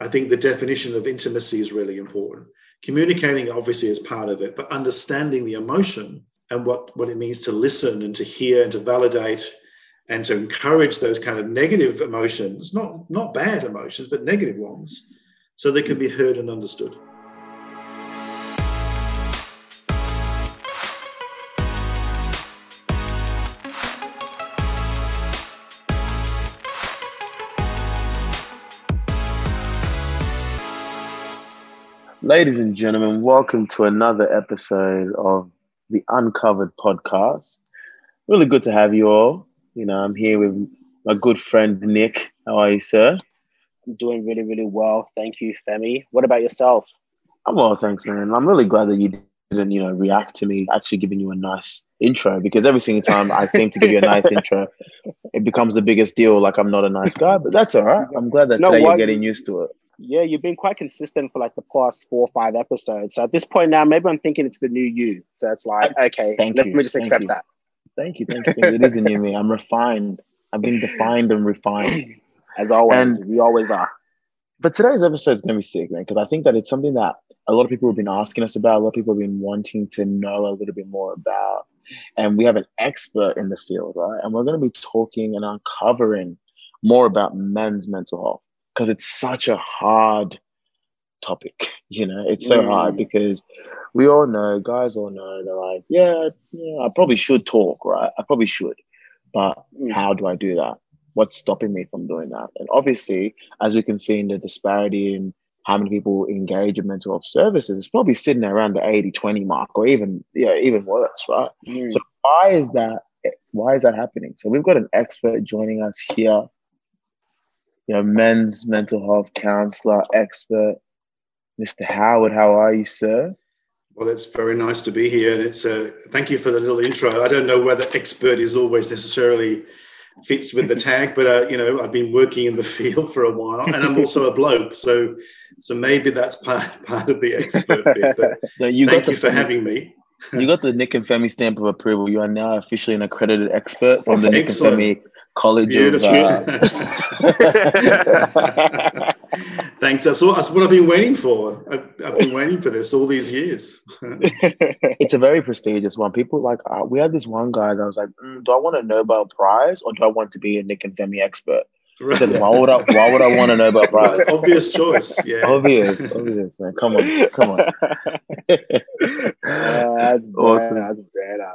I 0.00 0.08
think 0.08 0.28
the 0.28 0.36
definition 0.36 0.96
of 0.96 1.06
intimacy 1.06 1.60
is 1.60 1.72
really 1.72 1.98
important. 1.98 2.48
Communicating 2.82 3.50
obviously 3.50 3.88
is 3.88 3.98
part 3.98 4.30
of 4.30 4.40
it, 4.40 4.56
but 4.56 4.72
understanding 4.72 5.44
the 5.44 5.54
emotion 5.54 6.24
and 6.50 6.64
what, 6.64 6.96
what 6.96 7.10
it 7.10 7.18
means 7.18 7.42
to 7.42 7.52
listen 7.52 8.02
and 8.02 8.16
to 8.16 8.24
hear 8.24 8.62
and 8.62 8.72
to 8.72 8.78
validate 8.78 9.54
and 10.08 10.24
to 10.24 10.34
encourage 10.34 10.98
those 10.98 11.18
kind 11.18 11.38
of 11.38 11.48
negative 11.48 12.00
emotions, 12.00 12.74
not, 12.74 13.08
not 13.10 13.34
bad 13.34 13.62
emotions, 13.62 14.08
but 14.08 14.24
negative 14.24 14.56
ones, 14.56 15.12
so 15.54 15.70
they 15.70 15.82
can 15.82 15.98
be 15.98 16.08
heard 16.08 16.38
and 16.38 16.50
understood. 16.50 16.96
Ladies 32.30 32.60
and 32.60 32.76
gentlemen, 32.76 33.22
welcome 33.22 33.66
to 33.74 33.86
another 33.86 34.32
episode 34.32 35.12
of 35.16 35.50
the 35.88 36.04
Uncovered 36.08 36.70
podcast. 36.76 37.58
Really 38.28 38.46
good 38.46 38.62
to 38.62 38.72
have 38.72 38.94
you 38.94 39.08
all. 39.08 39.48
You 39.74 39.84
know, 39.84 39.96
I'm 39.96 40.14
here 40.14 40.38
with 40.38 40.70
my 41.04 41.14
good 41.14 41.40
friend 41.40 41.80
Nick. 41.80 42.30
How 42.46 42.58
are 42.58 42.70
you, 42.70 42.78
sir? 42.78 43.16
I'm 43.84 43.94
doing 43.96 44.24
really, 44.24 44.44
really 44.44 44.64
well. 44.64 45.10
Thank 45.16 45.40
you, 45.40 45.56
Femi. 45.68 46.04
What 46.12 46.24
about 46.24 46.40
yourself? 46.40 46.84
I'm 47.46 47.56
well, 47.56 47.74
thanks, 47.74 48.06
man. 48.06 48.32
I'm 48.32 48.46
really 48.46 48.64
glad 48.64 48.90
that 48.90 49.00
you 49.00 49.20
didn't, 49.50 49.72
you 49.72 49.82
know, 49.82 49.90
react 49.90 50.36
to 50.36 50.46
me 50.46 50.68
actually 50.72 50.98
giving 50.98 51.18
you 51.18 51.32
a 51.32 51.34
nice 51.34 51.84
intro 51.98 52.38
because 52.38 52.64
every 52.64 52.78
single 52.78 53.02
time 53.02 53.32
I 53.32 53.48
seem 53.48 53.70
to 53.70 53.80
give 53.80 53.90
you 53.90 53.98
a 53.98 54.02
nice 54.02 54.26
intro, 54.30 54.68
it 55.32 55.42
becomes 55.42 55.74
the 55.74 55.82
biggest 55.82 56.14
deal. 56.14 56.40
Like 56.40 56.58
I'm 56.58 56.70
not 56.70 56.84
a 56.84 56.90
nice 56.90 57.16
guy, 57.16 57.38
but 57.38 57.50
that's 57.52 57.74
all 57.74 57.86
right. 57.86 58.06
I'm 58.16 58.30
glad 58.30 58.50
that 58.50 58.60
no, 58.60 58.70
today 58.70 58.84
you're 58.84 58.96
getting 58.96 59.20
used 59.20 59.46
to 59.46 59.62
it. 59.62 59.70
Yeah, 60.02 60.22
you've 60.22 60.40
been 60.40 60.56
quite 60.56 60.78
consistent 60.78 61.30
for 61.30 61.40
like 61.40 61.54
the 61.54 61.62
past 61.62 62.08
four 62.08 62.26
or 62.26 62.30
five 62.32 62.54
episodes. 62.54 63.16
So 63.16 63.24
at 63.24 63.32
this 63.32 63.44
point 63.44 63.70
now, 63.70 63.84
maybe 63.84 64.08
I'm 64.08 64.18
thinking 64.18 64.46
it's 64.46 64.58
the 64.58 64.68
new 64.68 64.82
you. 64.82 65.22
So 65.34 65.52
it's 65.52 65.66
like, 65.66 65.92
okay, 65.96 66.36
thank 66.38 66.56
let 66.56 66.66
you. 66.66 66.74
me 66.74 66.82
just 66.82 66.94
thank 66.94 67.06
accept 67.06 67.22
you. 67.22 67.28
that. 67.28 67.44
Thank 67.96 68.18
you, 68.18 68.26
thank 68.26 68.46
you. 68.46 68.54
It 68.56 68.82
is 68.82 68.96
a 68.96 69.02
new 69.02 69.18
me. 69.18 69.34
I'm 69.34 69.50
refined. 69.50 70.20
I've 70.54 70.62
been 70.62 70.80
defined 70.80 71.30
and 71.32 71.44
refined. 71.44 72.16
As 72.58 72.70
always, 72.70 73.18
and, 73.18 73.28
we 73.28 73.40
always 73.40 73.70
are. 73.70 73.90
But 74.58 74.74
today's 74.74 75.04
episode 75.04 75.32
is 75.32 75.40
going 75.42 75.54
to 75.54 75.58
be 75.58 75.62
sick, 75.62 75.90
man, 75.90 76.02
because 76.02 76.16
I 76.16 76.26
think 76.28 76.44
that 76.44 76.56
it's 76.56 76.70
something 76.70 76.94
that 76.94 77.16
a 77.46 77.52
lot 77.52 77.64
of 77.64 77.70
people 77.70 77.90
have 77.90 77.96
been 77.96 78.08
asking 78.08 78.44
us 78.44 78.56
about. 78.56 78.78
A 78.78 78.82
lot 78.82 78.88
of 78.88 78.94
people 78.94 79.14
have 79.14 79.20
been 79.20 79.38
wanting 79.38 79.86
to 79.88 80.06
know 80.06 80.46
a 80.46 80.56
little 80.56 80.74
bit 80.74 80.88
more 80.88 81.12
about. 81.12 81.66
And 82.16 82.38
we 82.38 82.44
have 82.44 82.56
an 82.56 82.66
expert 82.78 83.34
in 83.36 83.50
the 83.50 83.56
field, 83.56 83.94
right? 83.96 84.20
And 84.22 84.32
we're 84.32 84.44
going 84.44 84.58
to 84.58 84.66
be 84.66 84.72
talking 84.80 85.36
and 85.36 85.44
uncovering 85.44 86.38
more 86.82 87.04
about 87.06 87.36
men's 87.36 87.86
mental 87.86 88.22
health 88.22 88.42
because 88.80 88.88
it's 88.88 89.04
such 89.04 89.46
a 89.46 89.58
hard 89.58 90.40
topic. 91.20 91.68
You 91.90 92.06
know, 92.06 92.24
it's 92.26 92.46
so 92.46 92.60
mm. 92.60 92.66
hard 92.66 92.96
because 92.96 93.42
we 93.92 94.08
all 94.08 94.26
know, 94.26 94.58
guys 94.58 94.96
all 94.96 95.10
know, 95.10 95.44
they're 95.44 95.54
like, 95.54 95.84
yeah, 95.90 96.30
yeah, 96.52 96.86
I 96.86 96.88
probably 96.94 97.16
should 97.16 97.44
talk, 97.44 97.84
right? 97.84 98.10
I 98.16 98.22
probably 98.22 98.46
should, 98.46 98.76
but 99.34 99.62
mm. 99.78 99.92
how 99.92 100.14
do 100.14 100.26
I 100.26 100.34
do 100.34 100.54
that? 100.54 100.78
What's 101.12 101.36
stopping 101.36 101.74
me 101.74 101.88
from 101.90 102.06
doing 102.06 102.30
that? 102.30 102.48
And 102.56 102.68
obviously, 102.72 103.34
as 103.60 103.74
we 103.74 103.82
can 103.82 103.98
see 103.98 104.18
in 104.18 104.28
the 104.28 104.38
disparity 104.38 105.14
in 105.14 105.34
how 105.66 105.76
many 105.76 105.90
people 105.90 106.26
engage 106.28 106.78
in 106.78 106.86
mental 106.86 107.12
health 107.12 107.26
services, 107.26 107.76
it's 107.76 107.88
probably 107.88 108.14
sitting 108.14 108.44
around 108.44 108.76
the 108.76 108.88
80 108.88 109.10
20 109.10 109.44
mark 109.44 109.76
or 109.76 109.86
even, 109.86 110.24
yeah, 110.32 110.54
even 110.54 110.86
worse, 110.86 111.26
right? 111.28 111.50
Mm. 111.68 111.92
So, 111.92 112.00
why 112.22 112.48
is 112.52 112.70
that? 112.70 113.00
Why 113.50 113.74
is 113.74 113.82
that 113.82 113.94
happening? 113.94 114.36
So, 114.38 114.48
we've 114.48 114.62
got 114.62 114.78
an 114.78 114.88
expert 114.94 115.44
joining 115.44 115.82
us 115.82 115.98
here 116.16 116.46
you 117.90 117.96
know, 117.96 118.04
men's 118.04 118.68
mental 118.68 119.04
health 119.04 119.34
counselor 119.34 120.04
expert, 120.14 120.76
Mr. 121.60 121.84
Howard. 121.84 122.30
How 122.30 122.54
are 122.54 122.72
you, 122.72 122.84
sir? 122.84 123.34
Well, 123.94 124.08
it's 124.08 124.26
very 124.26 124.54
nice 124.54 124.80
to 124.82 124.92
be 124.92 125.10
here, 125.10 125.34
and 125.34 125.42
it's 125.42 125.64
a 125.64 125.88
uh, 125.88 125.90
thank 126.12 126.30
you 126.30 126.38
for 126.38 126.52
the 126.52 126.60
little 126.60 126.78
intro. 126.78 127.24
I 127.24 127.26
don't 127.26 127.48
know 127.48 127.60
whether 127.60 127.84
expert 127.92 128.38
is 128.38 128.54
always 128.54 128.88
necessarily 128.90 129.64
fits 130.22 130.54
with 130.54 130.68
the 130.68 130.76
tag, 130.76 131.16
but 131.16 131.26
uh, 131.26 131.48
you 131.48 131.56
know, 131.56 131.80
I've 131.80 131.90
been 131.90 132.12
working 132.12 132.46
in 132.46 132.54
the 132.54 132.62
field 132.62 133.12
for 133.12 133.24
a 133.24 133.32
while, 133.32 133.66
and 133.74 133.84
I'm 133.84 133.98
also 133.98 134.30
a 134.30 134.32
bloke, 134.32 134.72
so 134.72 135.16
so 135.58 135.74
maybe 135.74 136.10
that's 136.10 136.36
part 136.36 136.84
part 136.84 137.10
of 137.10 137.20
the 137.20 137.34
expert 137.34 137.84
bit. 137.84 138.16
But 138.16 138.38
no, 138.60 138.68
you 138.68 138.86
thank 138.86 139.08
you 139.08 139.16
for 139.16 139.32
having 139.32 139.64
me. 139.64 139.96
you 140.32 140.46
got 140.46 140.62
the 140.62 140.72
Nick 140.72 140.94
and 140.94 141.04
Femi 141.04 141.28
stamp 141.28 141.58
of 141.58 141.64
approval. 141.64 142.08
You 142.08 142.20
are 142.20 142.28
now 142.28 142.54
officially 142.54 142.94
an 142.94 143.02
accredited 143.02 143.50
expert 143.50 144.04
from 144.04 144.20
the 144.20 144.30
Nick 144.30 144.46
and 144.46 144.54
Femi 144.54 145.02
College 145.34 145.76
of. 145.76 146.02
Uh... 146.02 146.44
Thanks. 149.80 150.04
That's, 150.04 150.20
all, 150.22 150.34
that's 150.34 150.50
what 150.50 150.64
I've 150.64 150.70
been 150.70 150.88
waiting 150.88 151.14
for. 151.14 151.64
I've, 151.70 151.88
I've 152.04 152.18
been 152.18 152.34
waiting 152.34 152.60
for 152.60 152.70
this 152.70 152.92
all 152.92 153.06
these 153.06 153.32
years. 153.32 153.80
it's 154.02 155.14
a 155.14 155.18
very 155.18 155.40
prestigious 155.40 155.96
one. 155.96 156.12
People 156.12 156.42
like 156.42 156.58
uh, 156.68 156.84
we 156.84 156.98
had 156.98 157.12
this 157.12 157.26
one 157.26 157.52
guy 157.52 157.74
that 157.74 157.84
was 157.84 157.96
like, 157.96 158.08
mm, 158.22 158.44
"Do 158.44 158.52
I 158.52 158.56
want 158.56 158.76
a 158.76 158.82
Nobel 158.82 159.26
Prize 159.26 159.80
or 159.82 159.92
do 159.92 160.02
I 160.02 160.08
want 160.08 160.32
to 160.32 160.38
be 160.38 160.58
a 160.58 160.62
Nick 160.62 160.84
and 160.84 160.96
Femi 160.96 161.20
expert?" 161.20 161.64
Right. 162.00 162.16
Said, 162.16 162.40
why 162.40 162.48
would 162.48 162.70
I? 162.70 162.78
Why 162.78 163.12
would 163.12 163.20
I 163.20 163.36
want 163.36 163.50
a 163.50 163.56
Nobel 163.56 163.86
Prize? 163.88 164.26
obvious 164.28 164.72
choice. 164.72 165.18
Yeah. 165.26 165.46
Obvious. 165.46 166.00
Obvious. 166.10 166.58
Man. 166.58 166.72
Come 166.80 166.96
on. 166.96 167.28
Come 167.28 167.50
on. 167.50 167.60
uh, 167.60 167.74
that's 169.44 170.28
awesome. 170.34 170.76
That's 170.76 171.02
better. 171.02 171.52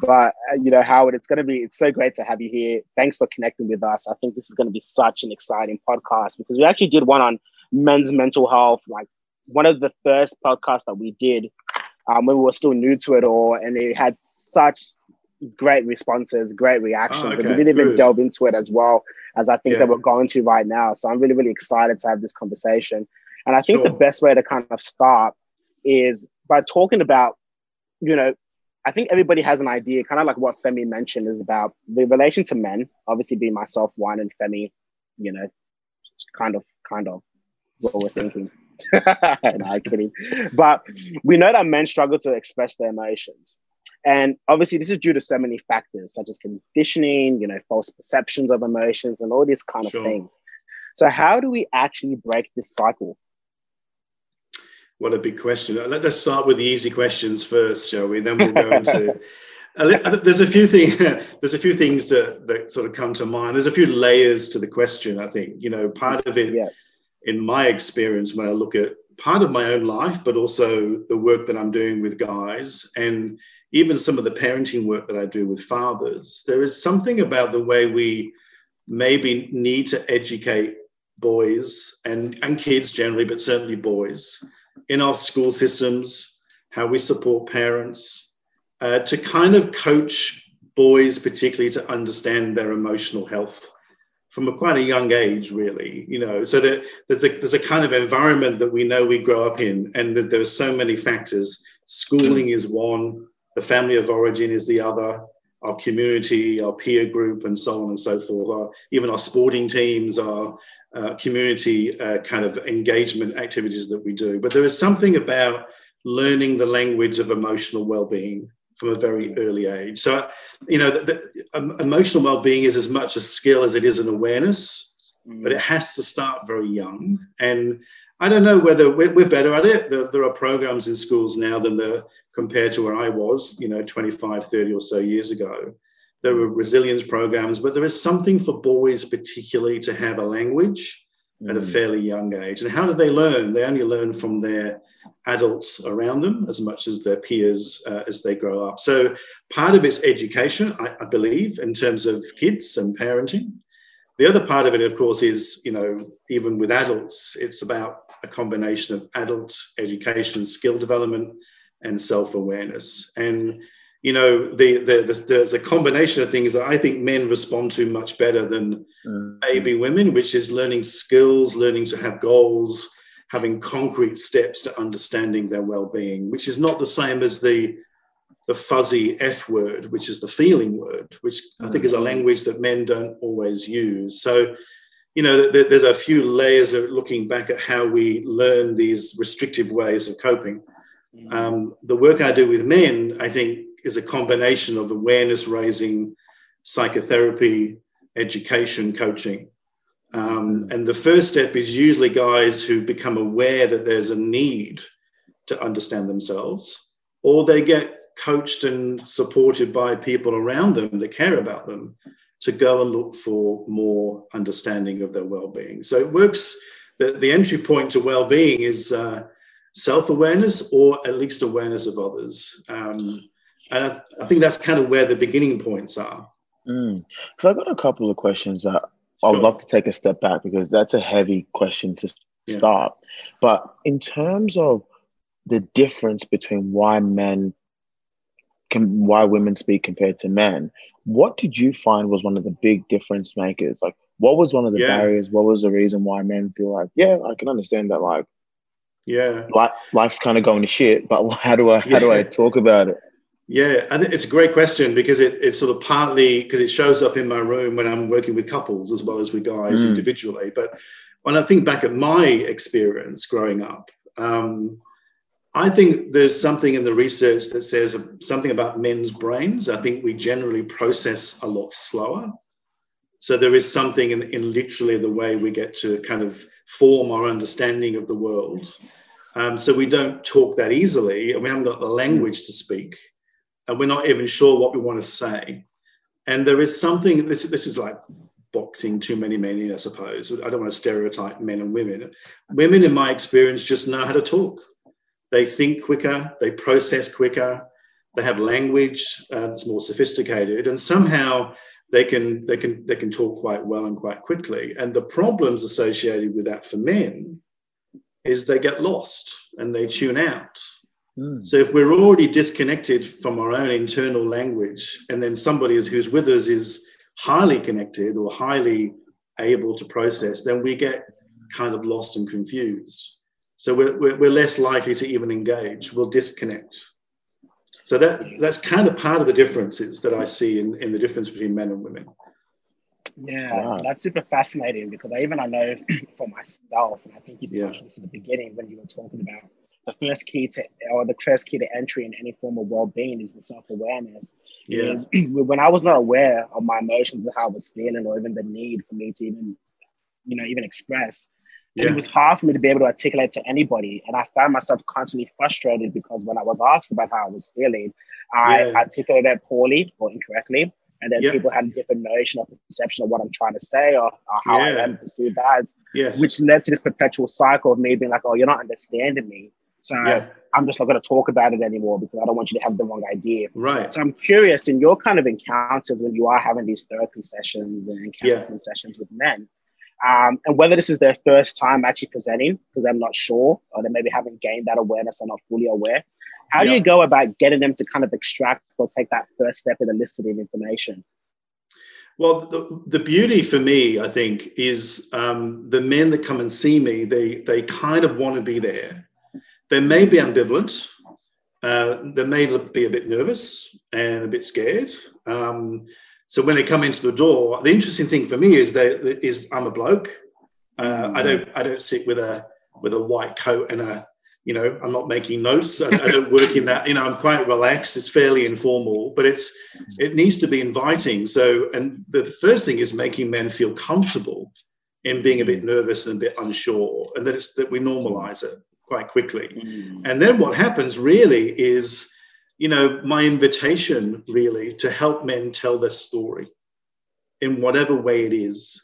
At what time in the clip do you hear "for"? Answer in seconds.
3.16-3.28, 138.38-138.60, 213.16-213.64, 306.66-306.76, 336.16-336.26, 348.88-348.94, 352.38-352.46, 393.42-393.58, 408.26-408.36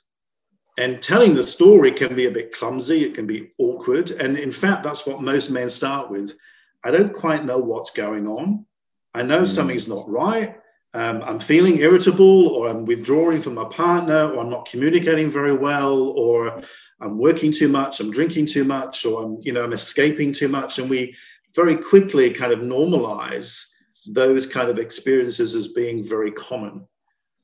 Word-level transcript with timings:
And 0.79 1.03
telling 1.03 1.35
the 1.35 1.43
story 1.43 1.93
can 1.93 2.15
be 2.15 2.27
a 2.27 2.31
bit 2.31 2.53
clumsy, 2.53 3.05
it 3.05 3.15
can 3.15 3.27
be 3.27 3.51
awkward. 3.59 4.11
And 4.11 4.39
in 4.39 4.53
fact, 4.53 4.83
that's 4.83 5.07
what 5.07 5.23
most 5.23 5.51
men 5.51 5.69
start 5.69 6.11
with. 6.11 6.35
I 6.83 6.91
don't 6.91 7.13
quite 7.13 7.45
know 7.45 7.59
what's 7.59 7.91
going 7.91 8.27
on. 8.27 8.67
I 9.15 9.23
know 9.23 9.43
mm. 9.43 9.49
something's 9.49 9.89
not 9.89 10.09
right. 10.09 10.57
Um, 10.93 11.23
I'm 11.23 11.39
feeling 11.39 11.79
irritable, 11.79 12.49
or 12.49 12.69
I'm 12.69 12.85
withdrawing 12.85 13.43
from 13.43 13.55
my 13.55 13.65
partner, 13.65 14.31
or 14.31 14.41
I'm 14.41 14.51
not 14.51 14.69
communicating 14.69 15.31
very 15.31 15.53
well, 15.53 15.99
or 16.01 16.63
I'm 17.01 17.19
working 17.19 17.53
too 17.53 17.69
much, 17.69 18.01
I'm 18.01 18.11
drinking 18.11 18.47
too 18.47 18.65
much, 18.65 19.07
or 19.07 19.23
I'm, 19.23 19.39
you 19.43 19.53
know, 19.53 19.63
I'm 19.63 19.73
escaping 19.73 20.33
too 20.33 20.49
much. 20.49 20.79
And 20.79 20.91
we 20.91 21.17
very 21.55 21.77
quickly 21.77 22.31
kind 22.31 22.53
of 22.53 22.61
normalize 22.61 23.67
those 24.07 24.47
kind 24.47 24.69
of 24.69 24.79
experiences 24.79 25.55
as 25.55 25.69
being 25.69 26.03
very 26.03 26.31
common. 26.33 26.87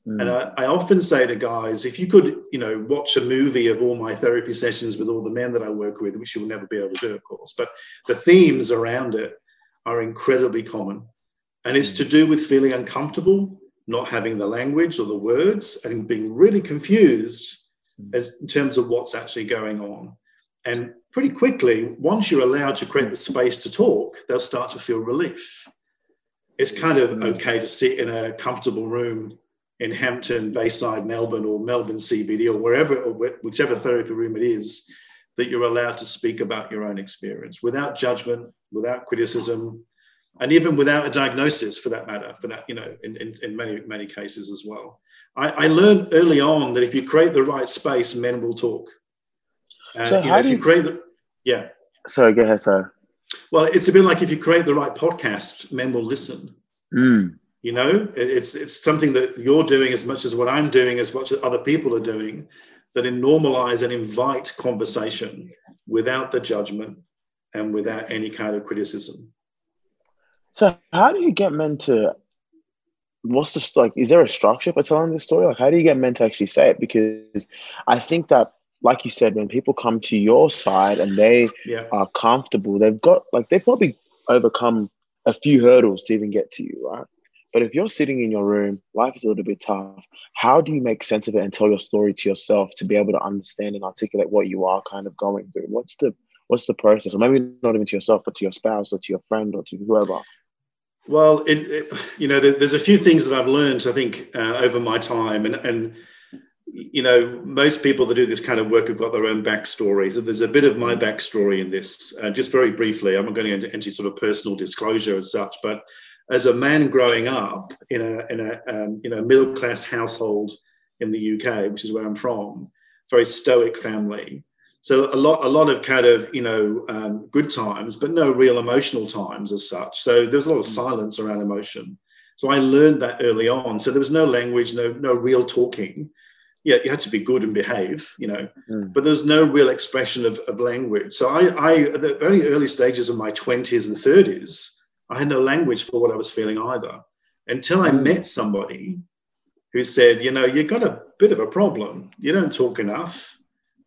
Mm. 0.07 0.21
And 0.21 0.29
I, 0.29 0.51
I, 0.57 0.65
often 0.65 1.01
say 1.01 1.27
to 1.27 1.35
guys, 1.35 1.85
if 1.85 1.99
you 1.99 2.07
could, 2.07 2.41
you 2.51 2.59
know, 2.59 2.85
watch 2.87 3.17
a 3.17 3.21
movie 3.21 3.67
of 3.67 3.81
all 3.81 3.95
my 3.95 4.15
therapy 4.15 4.53
sessions 4.53 4.97
with 4.97 5.09
all 5.09 5.23
the 5.23 5.29
men 5.29 5.51
that 5.53 5.63
I 5.63 5.69
work 5.69 5.99
with, 5.99 6.15
which 6.15 6.35
you'll 6.35 6.47
never 6.47 6.65
be 6.67 6.77
able 6.77 6.95
to 6.95 7.07
do, 7.07 7.15
of 7.15 7.23
course, 7.23 7.53
but 7.57 7.69
the 8.07 8.15
themes 8.15 8.71
around 8.71 9.15
it 9.15 9.33
are 9.85 10.01
incredibly 10.01 10.63
common. 10.63 11.03
And 11.65 11.75
it's 11.75 11.91
to 11.93 12.05
do 12.05 12.25
with 12.25 12.45
feeling 12.45 12.73
uncomfortable, 12.73 13.59
not 13.87 14.07
having 14.07 14.37
the 14.37 14.47
language 14.47 14.99
or 14.99 15.05
the 15.05 15.17
words, 15.17 15.79
and 15.83 16.07
being 16.07 16.33
really 16.33 16.61
confused 16.61 17.67
in 18.13 18.47
terms 18.47 18.77
of 18.77 18.87
what's 18.87 19.15
actually 19.15 19.45
going 19.45 19.81
on. 19.81 20.15
And 20.65 20.93
pretty 21.17 21.33
quickly, 21.33 21.95
once 21.97 22.29
you're 22.29 22.43
allowed 22.43 22.75
to 22.75 22.85
create 22.85 23.09
the 23.09 23.15
space 23.15 23.57
to 23.57 23.71
talk, 23.71 24.17
they'll 24.27 24.39
start 24.39 24.69
to 24.69 24.77
feel 24.77 24.99
relief. 24.99 25.67
It's 26.59 26.71
kind 26.71 26.99
of 26.99 27.23
okay 27.23 27.57
to 27.57 27.65
sit 27.65 27.97
in 27.97 28.07
a 28.07 28.33
comfortable 28.33 28.87
room 28.87 29.39
in 29.79 29.89
Hampton, 29.89 30.53
Bayside, 30.53 31.07
Melbourne, 31.07 31.43
or 31.43 31.59
Melbourne 31.59 31.95
CBD, 31.95 32.53
or 32.53 32.59
wherever, 32.59 32.95
or 33.01 33.13
whichever 33.41 33.75
therapy 33.75 34.11
room 34.11 34.37
it 34.37 34.43
is, 34.43 34.87
that 35.37 35.49
you're 35.49 35.63
allowed 35.63 35.97
to 35.97 36.05
speak 36.05 36.39
about 36.39 36.69
your 36.71 36.83
own 36.83 36.99
experience 36.99 37.63
without 37.63 37.97
judgment, 37.97 38.53
without 38.71 39.07
criticism, 39.07 39.83
and 40.39 40.51
even 40.51 40.75
without 40.75 41.07
a 41.07 41.09
diagnosis 41.09 41.79
for 41.79 41.89
that 41.89 42.05
matter, 42.05 42.35
for 42.39 42.47
that, 42.49 42.63
you 42.67 42.75
know, 42.75 42.95
in, 43.03 43.15
in, 43.15 43.33
in 43.41 43.55
many, 43.55 43.81
many 43.87 44.05
cases 44.05 44.51
as 44.51 44.65
well. 44.67 44.99
I, 45.35 45.49
I, 45.49 45.67
learned 45.67 46.09
early 46.11 46.39
on 46.39 46.73
that 46.73 46.83
if 46.83 46.93
you 46.93 47.01
create 47.01 47.33
the 47.33 47.41
right 47.41 47.67
space, 47.67 48.13
men 48.13 48.39
will 48.39 48.53
talk. 48.53 48.87
Uh, 49.95 50.05
so 50.05 50.19
you 50.21 50.29
know, 50.29 50.37
if 50.37 50.45
you, 50.45 50.51
you 50.51 50.57
create 50.59 50.85
the, 50.85 51.06
yeah. 51.47 51.69
Sorry, 52.09 52.33
go 52.33 52.43
ahead, 52.43 52.59
sir. 52.59 52.91
Well, 53.53 53.63
it's 53.63 53.87
a 53.87 53.93
bit 53.93 54.03
like 54.03 54.21
if 54.21 54.29
you 54.29 54.37
create 54.37 54.65
the 54.65 54.75
right 54.75 54.93
podcast, 54.93 55.71
men 55.71 55.93
will 55.93 56.03
listen. 56.03 56.53
Mm. 56.93 57.39
You 57.61 57.71
know, 57.71 58.09
it's 58.15 58.53
it's 58.53 58.83
something 58.83 59.13
that 59.13 59.37
you're 59.37 59.63
doing 59.63 59.93
as 59.93 60.05
much 60.05 60.25
as 60.25 60.35
what 60.35 60.49
I'm 60.49 60.69
doing, 60.69 60.99
as 60.99 61.13
much 61.13 61.31
as 61.31 61.39
other 61.41 61.59
people 61.59 61.95
are 61.95 62.11
doing, 62.13 62.47
that 62.95 63.05
in 63.05 63.21
normalize 63.21 63.81
and 63.81 63.93
invite 63.93 64.53
conversation 64.57 65.51
without 65.87 66.31
the 66.31 66.41
judgment 66.41 66.99
and 67.53 67.73
without 67.73 68.11
any 68.11 68.29
kind 68.29 68.53
of 68.53 68.65
criticism. 68.65 69.31
So 70.53 70.77
how 70.91 71.13
do 71.13 71.21
you 71.21 71.31
get 71.31 71.53
men 71.53 71.77
to 71.87 72.15
what's 73.21 73.53
the 73.53 73.79
like 73.79 73.93
is 73.95 74.09
there 74.09 74.21
a 74.21 74.27
structure 74.27 74.73
for 74.73 74.83
telling 74.83 75.13
the 75.13 75.19
story? 75.19 75.45
Like 75.45 75.57
how 75.57 75.69
do 75.69 75.77
you 75.77 75.83
get 75.83 75.97
men 75.97 76.13
to 76.15 76.25
actually 76.25 76.47
say 76.47 76.71
it? 76.71 76.79
Because 76.79 77.47
I 77.87 77.99
think 77.99 78.27
that 78.27 78.53
like 78.81 79.03
you 79.05 79.11
said, 79.11 79.35
when 79.35 79.47
people 79.47 79.73
come 79.73 79.99
to 80.01 80.17
your 80.17 80.49
side 80.49 80.99
and 80.99 81.15
they 81.15 81.49
yeah. 81.65 81.85
are 81.91 82.07
comfortable, 82.07 82.77
they've 82.79 83.01
got 83.01 83.23
like 83.33 83.49
they've 83.49 83.63
probably 83.63 83.97
overcome 84.29 84.89
a 85.25 85.33
few 85.33 85.61
hurdles 85.61 86.03
to 86.03 86.13
even 86.13 86.31
get 86.31 86.51
to 86.51 86.63
you, 86.63 86.89
right? 86.89 87.05
But 87.53 87.63
if 87.63 87.73
you're 87.73 87.89
sitting 87.89 88.23
in 88.23 88.31
your 88.31 88.45
room, 88.45 88.81
life 88.93 89.13
is 89.15 89.23
a 89.23 89.29
little 89.29 89.43
bit 89.43 89.61
tough. 89.61 90.05
How 90.33 90.61
do 90.61 90.71
you 90.71 90.81
make 90.81 91.01
sense 91.01 91.27
of 91.27 91.35
it 91.35 91.41
and 91.41 91.51
tell 91.51 91.69
your 91.69 91.79
story 91.79 92.13
to 92.13 92.29
yourself 92.29 92.71
to 92.77 92.85
be 92.85 92.95
able 92.95 93.13
to 93.13 93.23
understand 93.23 93.75
and 93.75 93.83
articulate 93.83 94.29
what 94.29 94.47
you 94.47 94.65
are 94.65 94.83
kind 94.89 95.07
of 95.07 95.17
going 95.17 95.49
through? 95.51 95.65
What's 95.67 95.95
the 95.95 96.13
what's 96.47 96.65
the 96.65 96.73
process? 96.73 97.13
Or 97.13 97.17
maybe 97.17 97.51
not 97.63 97.75
even 97.75 97.85
to 97.87 97.95
yourself, 97.95 98.21
but 98.25 98.35
to 98.35 98.45
your 98.45 98.51
spouse 98.51 98.93
or 98.93 98.99
to 98.99 99.11
your 99.11 99.21
friend 99.27 99.55
or 99.55 99.63
to 99.63 99.77
whoever. 99.77 100.19
Well, 101.07 101.39
it, 101.45 101.57
it, 101.57 101.93
you 102.17 102.27
know, 102.27 102.39
there's 102.39 102.73
a 102.73 102.79
few 102.79 102.97
things 102.97 103.25
that 103.25 103.37
I've 103.37 103.47
learned, 103.47 103.85
I 103.87 103.93
think, 103.93 104.29
uh, 104.35 104.57
over 104.57 104.79
my 104.79 104.97
time, 104.97 105.45
and 105.45 105.55
and 105.55 105.95
you 106.71 107.01
know, 107.01 107.41
most 107.45 107.81
people 107.81 108.05
that 108.05 108.15
do 108.15 108.25
this 108.25 108.45
kind 108.45 108.59
of 108.59 108.69
work 108.69 108.89
have 108.89 108.97
got 108.97 109.13
their 109.13 109.25
own 109.25 109.43
backstory. 109.43 110.13
So 110.13 110.21
there's 110.21 110.41
a 110.41 110.47
bit 110.47 110.65
of 110.65 110.77
my 110.77 110.95
backstory 110.95 111.61
in 111.61 111.71
this. 111.71 112.13
Uh, 112.21 112.29
just 112.29 112.51
very 112.51 112.71
briefly, 112.71 113.15
I'm 113.15 113.25
not 113.25 113.35
going 113.35 113.51
into 113.51 113.71
any 113.71 113.89
sort 113.89 114.07
of 114.07 114.17
personal 114.17 114.57
disclosure 114.57 115.17
as 115.17 115.31
such, 115.31 115.55
but 115.63 115.83
as 116.29 116.45
a 116.45 116.53
man 116.53 116.89
growing 116.89 117.27
up 117.27 117.73
in 117.89 118.01
a 118.01 118.25
in 118.27 118.39
a 118.41 118.61
um, 118.67 118.99
you 119.03 119.09
know 119.09 119.21
middle 119.21 119.53
class 119.53 119.83
household 119.83 120.51
in 120.99 121.11
the 121.11 121.33
UK, 121.33 121.71
which 121.71 121.85
is 121.85 121.93
where 121.93 122.05
I'm 122.05 122.15
from, 122.15 122.69
very 123.09 123.25
stoic 123.25 123.77
family. 123.77 124.43
So 124.81 125.13
a 125.13 125.15
lot, 125.15 125.43
a 125.43 125.49
lot 125.49 125.69
of 125.69 125.81
kind 125.81 126.05
of 126.05 126.33
you 126.33 126.41
know 126.41 126.85
um, 126.89 127.27
good 127.31 127.49
times, 127.49 127.95
but 127.95 128.11
no 128.11 128.31
real 128.31 128.59
emotional 128.59 129.07
times 129.07 129.51
as 129.51 129.69
such. 129.69 129.99
So 129.99 130.25
there's 130.25 130.47
a 130.47 130.49
lot 130.49 130.59
of 130.59 130.65
mm. 130.65 130.75
silence 130.75 131.19
around 131.19 131.41
emotion. 131.41 131.97
So 132.35 132.49
I 132.49 132.59
learned 132.59 133.01
that 133.01 133.21
early 133.21 133.47
on. 133.47 133.79
So 133.79 133.91
there 133.91 133.99
was 133.99 134.11
no 134.11 134.25
language, 134.25 134.73
no 134.73 134.91
no 134.91 135.13
real 135.13 135.45
talking. 135.45 136.09
Yeah, 136.67 136.79
you 136.83 136.89
had 136.89 136.99
to 137.01 137.09
be 137.09 137.19
good 137.19 137.43
and 137.45 137.53
behave, 137.53 138.13
you 138.19 138.27
know, 138.27 138.49
mm. 138.69 138.91
but 138.91 139.05
there's 139.05 139.25
no 139.25 139.41
real 139.45 139.69
expression 139.69 140.25
of, 140.25 140.37
of 140.49 140.59
language. 140.59 141.13
So 141.13 141.29
I, 141.29 141.45
I, 141.69 141.73
at 141.95 142.01
the 142.01 142.15
very 142.15 142.45
early 142.49 142.67
stages 142.67 143.07
of 143.07 143.15
my 143.15 143.31
20s 143.31 143.87
and 143.87 143.95
30s, 143.95 144.75
I 145.09 145.19
had 145.19 145.29
no 145.29 145.39
language 145.39 145.83
for 145.83 146.01
what 146.01 146.11
I 146.11 146.17
was 146.17 146.29
feeling 146.29 146.57
either 146.57 146.99
until 147.47 147.83
I 147.83 147.91
mm. 147.91 148.03
met 148.03 148.25
somebody 148.25 148.99
who 149.71 149.85
said, 149.85 150.21
you 150.21 150.31
know, 150.31 150.43
you've 150.43 150.67
got 150.67 150.83
a 150.83 151.03
bit 151.17 151.31
of 151.31 151.39
a 151.39 151.47
problem. 151.47 152.11
You 152.19 152.33
don't 152.33 152.53
talk 152.53 152.79
enough. 152.79 153.37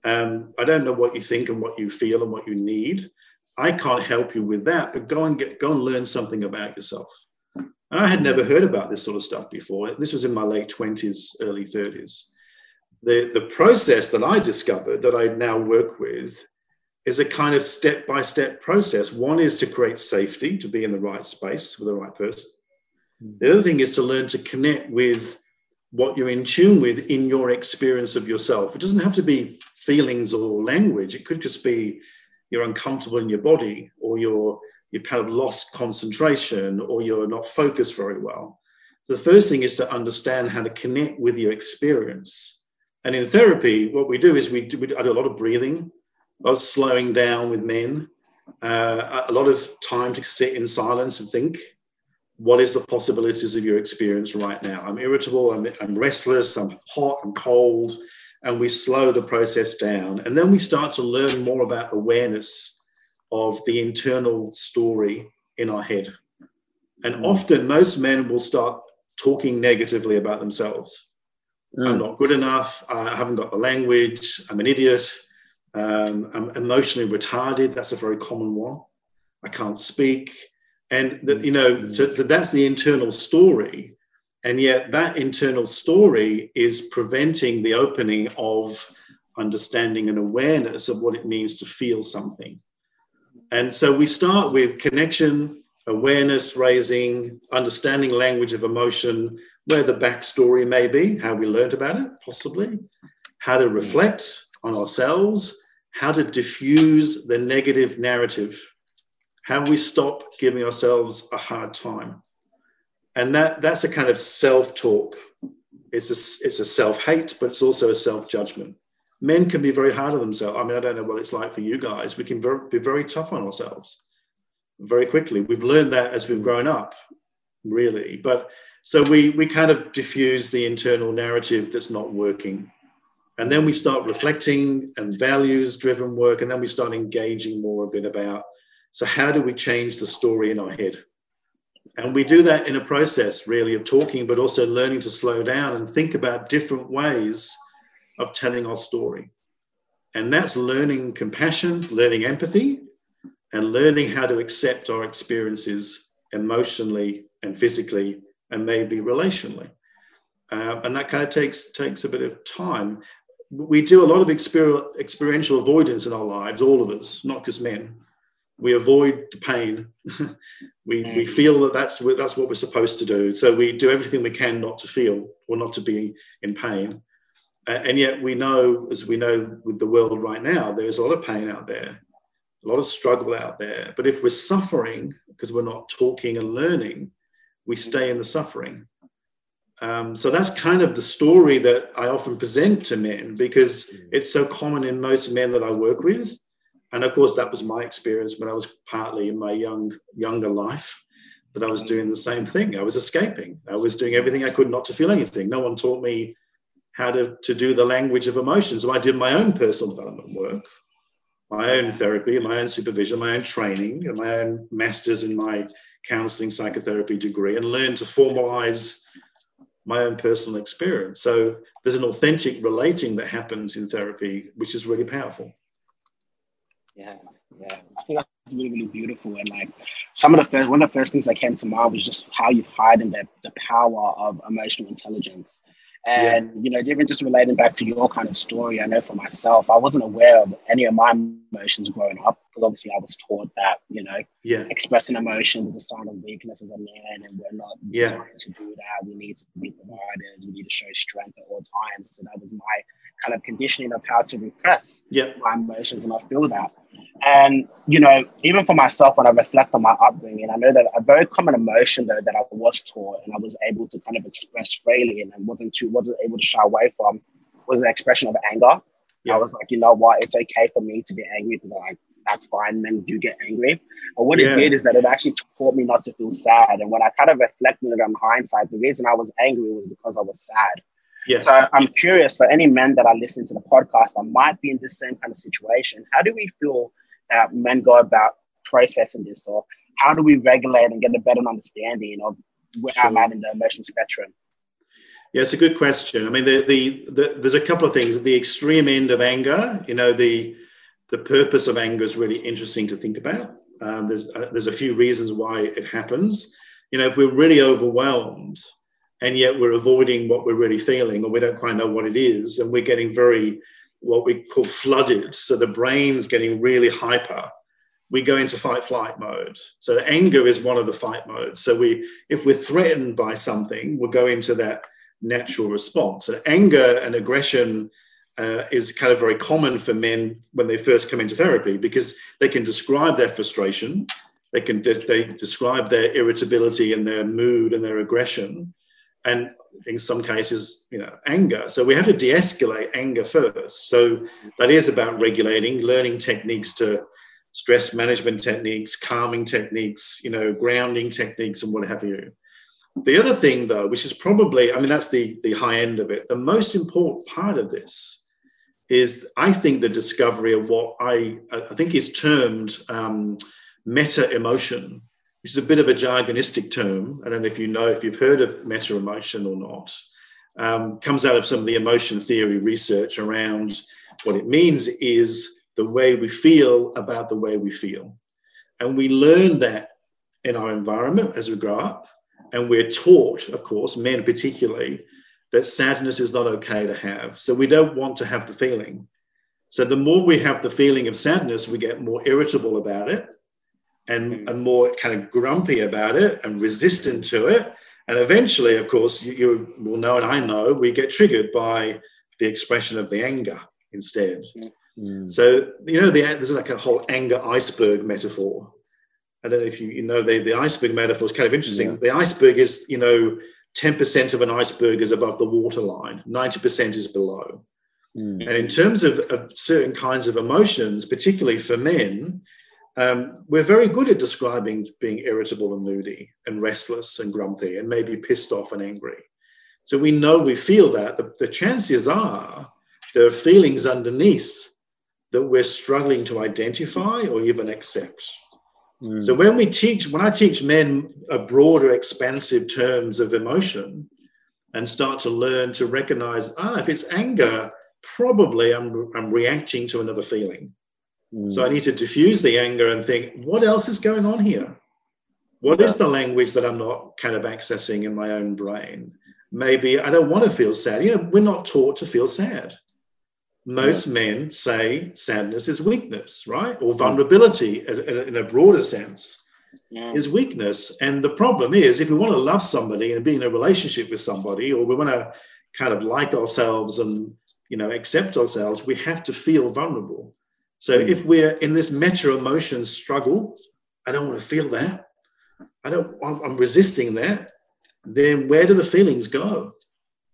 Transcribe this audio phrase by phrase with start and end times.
[0.02, 3.10] Um, I don't know what you think and what you feel and what you need.
[3.58, 6.76] I can't help you with that, but go and get go and learn something about
[6.76, 7.12] yourself.
[7.90, 9.94] And I had never heard about this sort of stuff before.
[9.96, 12.30] This was in my late 20s, early 30s.
[13.02, 16.44] The, the process that I discovered that I now work with
[17.06, 19.12] is a kind of step by step process.
[19.12, 22.50] One is to create safety, to be in the right space with the right person.
[23.22, 23.32] Hmm.
[23.40, 25.42] The other thing is to learn to connect with
[25.92, 28.74] what you're in tune with in your experience of yourself.
[28.74, 31.14] It doesn't have to be feelings or language.
[31.14, 32.00] It could just be
[32.50, 34.60] you're uncomfortable in your body or you're
[34.92, 38.60] you kind of lost concentration or you're not focused very well.
[39.04, 42.59] So the first thing is to understand how to connect with your experience.
[43.04, 45.90] And in therapy, what we do is we do, we do a lot of breathing,
[46.42, 48.08] a lot of slowing down with men,
[48.62, 51.58] uh, a lot of time to sit in silence and think.
[52.36, 54.80] What is the possibilities of your experience right now?
[54.82, 55.52] I'm irritable.
[55.52, 56.56] I'm, I'm restless.
[56.56, 57.20] I'm hot.
[57.22, 57.92] I'm cold
[58.42, 60.20] and we slow the process down.
[60.20, 62.80] And then we start to learn more about awareness
[63.30, 66.12] of the internal story in our head.
[67.04, 67.24] And mm.
[67.24, 68.80] often, most men will start
[69.18, 71.08] talking negatively about themselves.
[71.78, 71.88] Mm.
[71.88, 72.84] I'm not good enough.
[72.88, 74.42] I haven't got the language.
[74.50, 75.10] I'm an idiot.
[75.74, 77.74] Um, I'm emotionally retarded.
[77.74, 78.80] That's a very common one.
[79.42, 80.32] I can't speak.
[80.90, 81.94] And that, you know, mm.
[81.94, 83.94] so that's the internal story.
[84.42, 88.90] And yet, that internal story is preventing the opening of
[89.36, 92.60] understanding and awareness of what it means to feel something.
[93.52, 100.66] And so we start with connection, awareness raising, understanding language of emotion, where the backstory
[100.66, 102.78] may be, how we learned about it, possibly,
[103.38, 105.62] how to reflect, on ourselves,
[105.92, 108.60] how to diffuse the negative narrative,
[109.44, 112.22] how we stop giving ourselves a hard time.
[113.16, 115.16] And that, that's a kind of self talk.
[115.92, 118.76] It's a, it's a self hate, but it's also a self judgment.
[119.20, 120.58] Men can be very hard on themselves.
[120.58, 122.16] I mean, I don't know what it's like for you guys.
[122.16, 122.40] We can
[122.70, 124.04] be very tough on ourselves
[124.78, 125.42] very quickly.
[125.42, 126.94] We've learned that as we've grown up,
[127.64, 128.16] really.
[128.16, 128.48] But
[128.90, 132.72] so we, we kind of diffuse the internal narrative that's not working.
[133.38, 136.42] And then we start reflecting and values driven work.
[136.42, 138.42] And then we start engaging more a bit about
[138.90, 141.04] so, how do we change the story in our head?
[141.98, 145.44] And we do that in a process, really, of talking, but also learning to slow
[145.44, 147.56] down and think about different ways
[148.18, 149.30] of telling our story.
[150.16, 152.80] And that's learning compassion, learning empathy,
[153.52, 159.70] and learning how to accept our experiences emotionally and physically and maybe relationally.
[160.50, 163.00] Uh, and that kind of takes takes a bit of time.
[163.50, 167.44] We do a lot of exper- experiential avoidance in our lives, all of us, not
[167.44, 167.96] just men.
[168.58, 169.88] We avoid the pain.
[170.84, 171.28] we, we mm.
[171.28, 173.32] feel that that's that's what we're supposed to do.
[173.32, 177.02] So we do everything we can not to feel or not to be in pain.
[177.66, 181.12] And yet we know, as we know with the world right now, there's a lot
[181.12, 182.00] of pain out there,
[182.64, 183.92] a lot of struggle out there.
[183.96, 187.12] But if we're suffering because we're not talking and learning,
[187.66, 188.86] we stay in the suffering.
[189.82, 194.32] Um, so that's kind of the story that I often present to men because it's
[194.32, 196.38] so common in most men that I work with.
[196.92, 200.50] And of course, that was my experience when I was partly in my young younger
[200.50, 201.02] life
[201.54, 202.76] that I was doing the same thing.
[202.76, 203.60] I was escaping.
[203.68, 205.48] I was doing everything I could not to feel anything.
[205.48, 206.36] No one taught me
[206.92, 208.82] how to, to do the language of emotions.
[208.82, 210.64] So I did my own personal development work,
[211.50, 215.66] my own therapy, my own supervision, my own training, and my own masters in my
[216.06, 219.02] counseling psychotherapy degree, and learn to formalize
[219.84, 221.20] my own personal experience.
[221.20, 225.52] So there's an authentic relating that happens in therapy, which is really powerful.
[226.94, 227.16] Yeah,
[227.58, 227.78] yeah.
[227.98, 229.36] I think that's really, really beautiful.
[229.36, 229.70] And like
[230.14, 232.28] some of the first, one of the first things that came to mind was just
[232.30, 232.68] how you've
[233.10, 235.62] the, the power of emotional intelligence.
[236.08, 236.60] And yeah.
[236.62, 239.68] you know, even just relating back to your kind of story, I know for myself,
[239.68, 243.50] I wasn't aware of any of my emotions growing up because obviously I was taught
[243.56, 247.38] that you know, yeah, expressing emotions is a sign of weakness as a man, and
[247.38, 248.04] we're not yeah.
[248.04, 249.06] designed to do that.
[249.06, 250.46] We need to be providers.
[250.46, 252.16] We need to show strength at all times.
[252.16, 252.82] So that was my
[253.24, 255.32] kind of conditioning of how to repress yeah.
[255.40, 256.72] my emotions, and I feel that.
[257.22, 260.86] And you know, even for myself, when I reflect on my upbringing, I know that
[260.96, 264.16] a very common emotion though that I was taught and I was able to kind
[264.16, 267.20] of express freely and wasn't too wasn't able to shy away from
[267.66, 268.80] was an expression of anger.
[269.24, 269.34] Yeah.
[269.34, 271.78] I was like, you know what, it's okay for me to be angry because I'm
[271.78, 272.82] like that's fine.
[272.82, 273.80] Men do get angry.
[274.16, 274.52] But what yeah.
[274.52, 276.80] it did is that it actually taught me not to feel sad.
[276.80, 279.72] And when I kind of reflected on it from hindsight, the reason I was angry
[279.72, 280.82] was because I was sad.
[281.26, 281.38] Yeah.
[281.38, 284.70] So I'm curious for any men that are listening to the podcast that might be
[284.70, 286.04] in the same kind of situation.
[286.12, 286.92] How do we feel
[287.30, 288.32] that men go about
[288.64, 289.64] processing this, or
[289.98, 292.36] how do we regulate and get a better understanding of
[292.80, 293.06] where sure.
[293.06, 294.32] I'm at in the emotional spectrum?
[295.32, 296.26] Yeah, it's a good question.
[296.26, 298.16] I mean, the, the, the, there's a couple of things.
[298.16, 300.56] At the extreme end of anger, you know, the
[301.10, 303.56] the purpose of anger is really interesting to think about.
[303.80, 306.56] Um, there's uh, there's a few reasons why it happens.
[306.90, 308.60] You know, if we're really overwhelmed,
[309.20, 312.16] and yet we're avoiding what we're really feeling, or we don't quite know what it
[312.16, 313.60] is, and we're getting very
[314.00, 315.34] what we call flooded.
[315.34, 317.50] So the brain's getting really hyper.
[318.10, 319.58] We go into fight flight mode.
[319.78, 321.60] So anger is one of the fight modes.
[321.60, 324.86] So we, if we're threatened by something, we'll go into that
[325.22, 326.24] natural response.
[326.24, 327.90] So anger and aggression
[328.38, 332.16] uh, is kind of very common for men when they first come into therapy because
[332.40, 334.06] they can describe their frustration,
[334.52, 338.72] they can de- they describe their irritability and their mood and their aggression,
[339.24, 339.50] and
[339.86, 341.64] in some cases, you know, anger.
[341.68, 343.88] So we have to de-escalate anger first.
[343.88, 344.26] So
[344.58, 347.04] that is about regulating, learning techniques to
[347.52, 352.32] stress management techniques, calming techniques, you know, grounding techniques, and what have you.
[353.04, 356.10] The other thing, though, which is probably, I mean, that's the the high end of
[356.10, 356.28] it.
[356.28, 358.26] The most important part of this
[358.88, 363.36] is, I think, the discovery of what I I think is termed um,
[363.86, 365.02] meta emotion
[365.42, 367.22] which is a bit of a jargonistic term.
[367.24, 369.98] I don't know if you know if you've heard of meta emotion or not.
[370.58, 373.80] Um, comes out of some of the emotion theory research around
[374.24, 378.16] what it means is the way we feel about the way we feel.
[378.78, 379.90] And we learn that
[380.44, 382.08] in our environment as we grow up.
[382.52, 385.04] And we're taught, of course, men particularly,
[385.52, 387.38] that sadness is not okay to have.
[387.38, 389.06] So we don't want to have the feeling.
[389.68, 393.28] So the more we have the feeling of sadness, we get more irritable about it
[394.10, 394.50] and, mm.
[394.50, 397.74] and more kind of grumpy about it and resistant to it.
[398.08, 402.00] And eventually, of course, you, you will know, and I know, we get triggered by
[402.38, 403.60] the expression of the anger.
[403.92, 404.42] instead.
[404.98, 405.30] Mm.
[405.30, 408.72] So, you know, the, there's like a whole anger iceberg metaphor.
[409.44, 411.92] I don't know if you, you know, the, the iceberg metaphor is kind of interesting.
[411.92, 411.96] Yeah.
[412.00, 413.38] The iceberg is, you know,
[413.78, 417.64] 10% of an iceberg is above the waterline, 90% is below.
[418.16, 418.46] Mm.
[418.46, 422.42] And in terms of, of, certain kinds of emotions, particularly for men,
[422.96, 427.88] um, we're very good at describing being irritable and moody and restless and grumpy and
[427.88, 429.22] maybe pissed off and angry.
[429.84, 431.16] So we know we feel that.
[431.16, 432.70] The, the chances are
[433.14, 434.70] there are feelings underneath
[435.32, 438.32] that we're struggling to identify or even accept.
[439.02, 439.22] Mm.
[439.22, 444.10] So when we teach, when I teach men a broader, expansive terms of emotion
[444.74, 447.72] and start to learn to recognize, ah, if it's anger,
[448.02, 450.74] probably I'm, I'm reacting to another feeling.
[451.34, 451.52] Mm.
[451.52, 454.76] So I need to diffuse the anger and think, what else is going on here?
[455.60, 455.86] What yeah.
[455.86, 459.12] is the language that I'm not kind of accessing in my own brain?
[459.52, 461.04] Maybe I don't want to feel sad.
[461.04, 462.78] You know, we're not taught to feel sad.
[463.66, 464.12] Most yeah.
[464.12, 466.80] men say sadness is weakness, right?
[466.80, 469.46] Or vulnerability in a broader sense
[469.90, 470.12] yeah.
[470.12, 470.96] is weakness.
[471.00, 474.10] And the problem is, if we want to love somebody and be in a relationship
[474.10, 475.32] with somebody, or we want to
[475.76, 477.34] kind of like ourselves and
[477.68, 480.34] you know accept ourselves, we have to feel vulnerable.
[480.80, 481.08] So mm.
[481.08, 483.56] if we're in this meta emotion struggle,
[484.06, 485.08] I don't want to feel that.
[485.84, 486.16] I don't.
[486.22, 487.52] I'm resisting that.
[488.04, 489.74] Then where do the feelings go?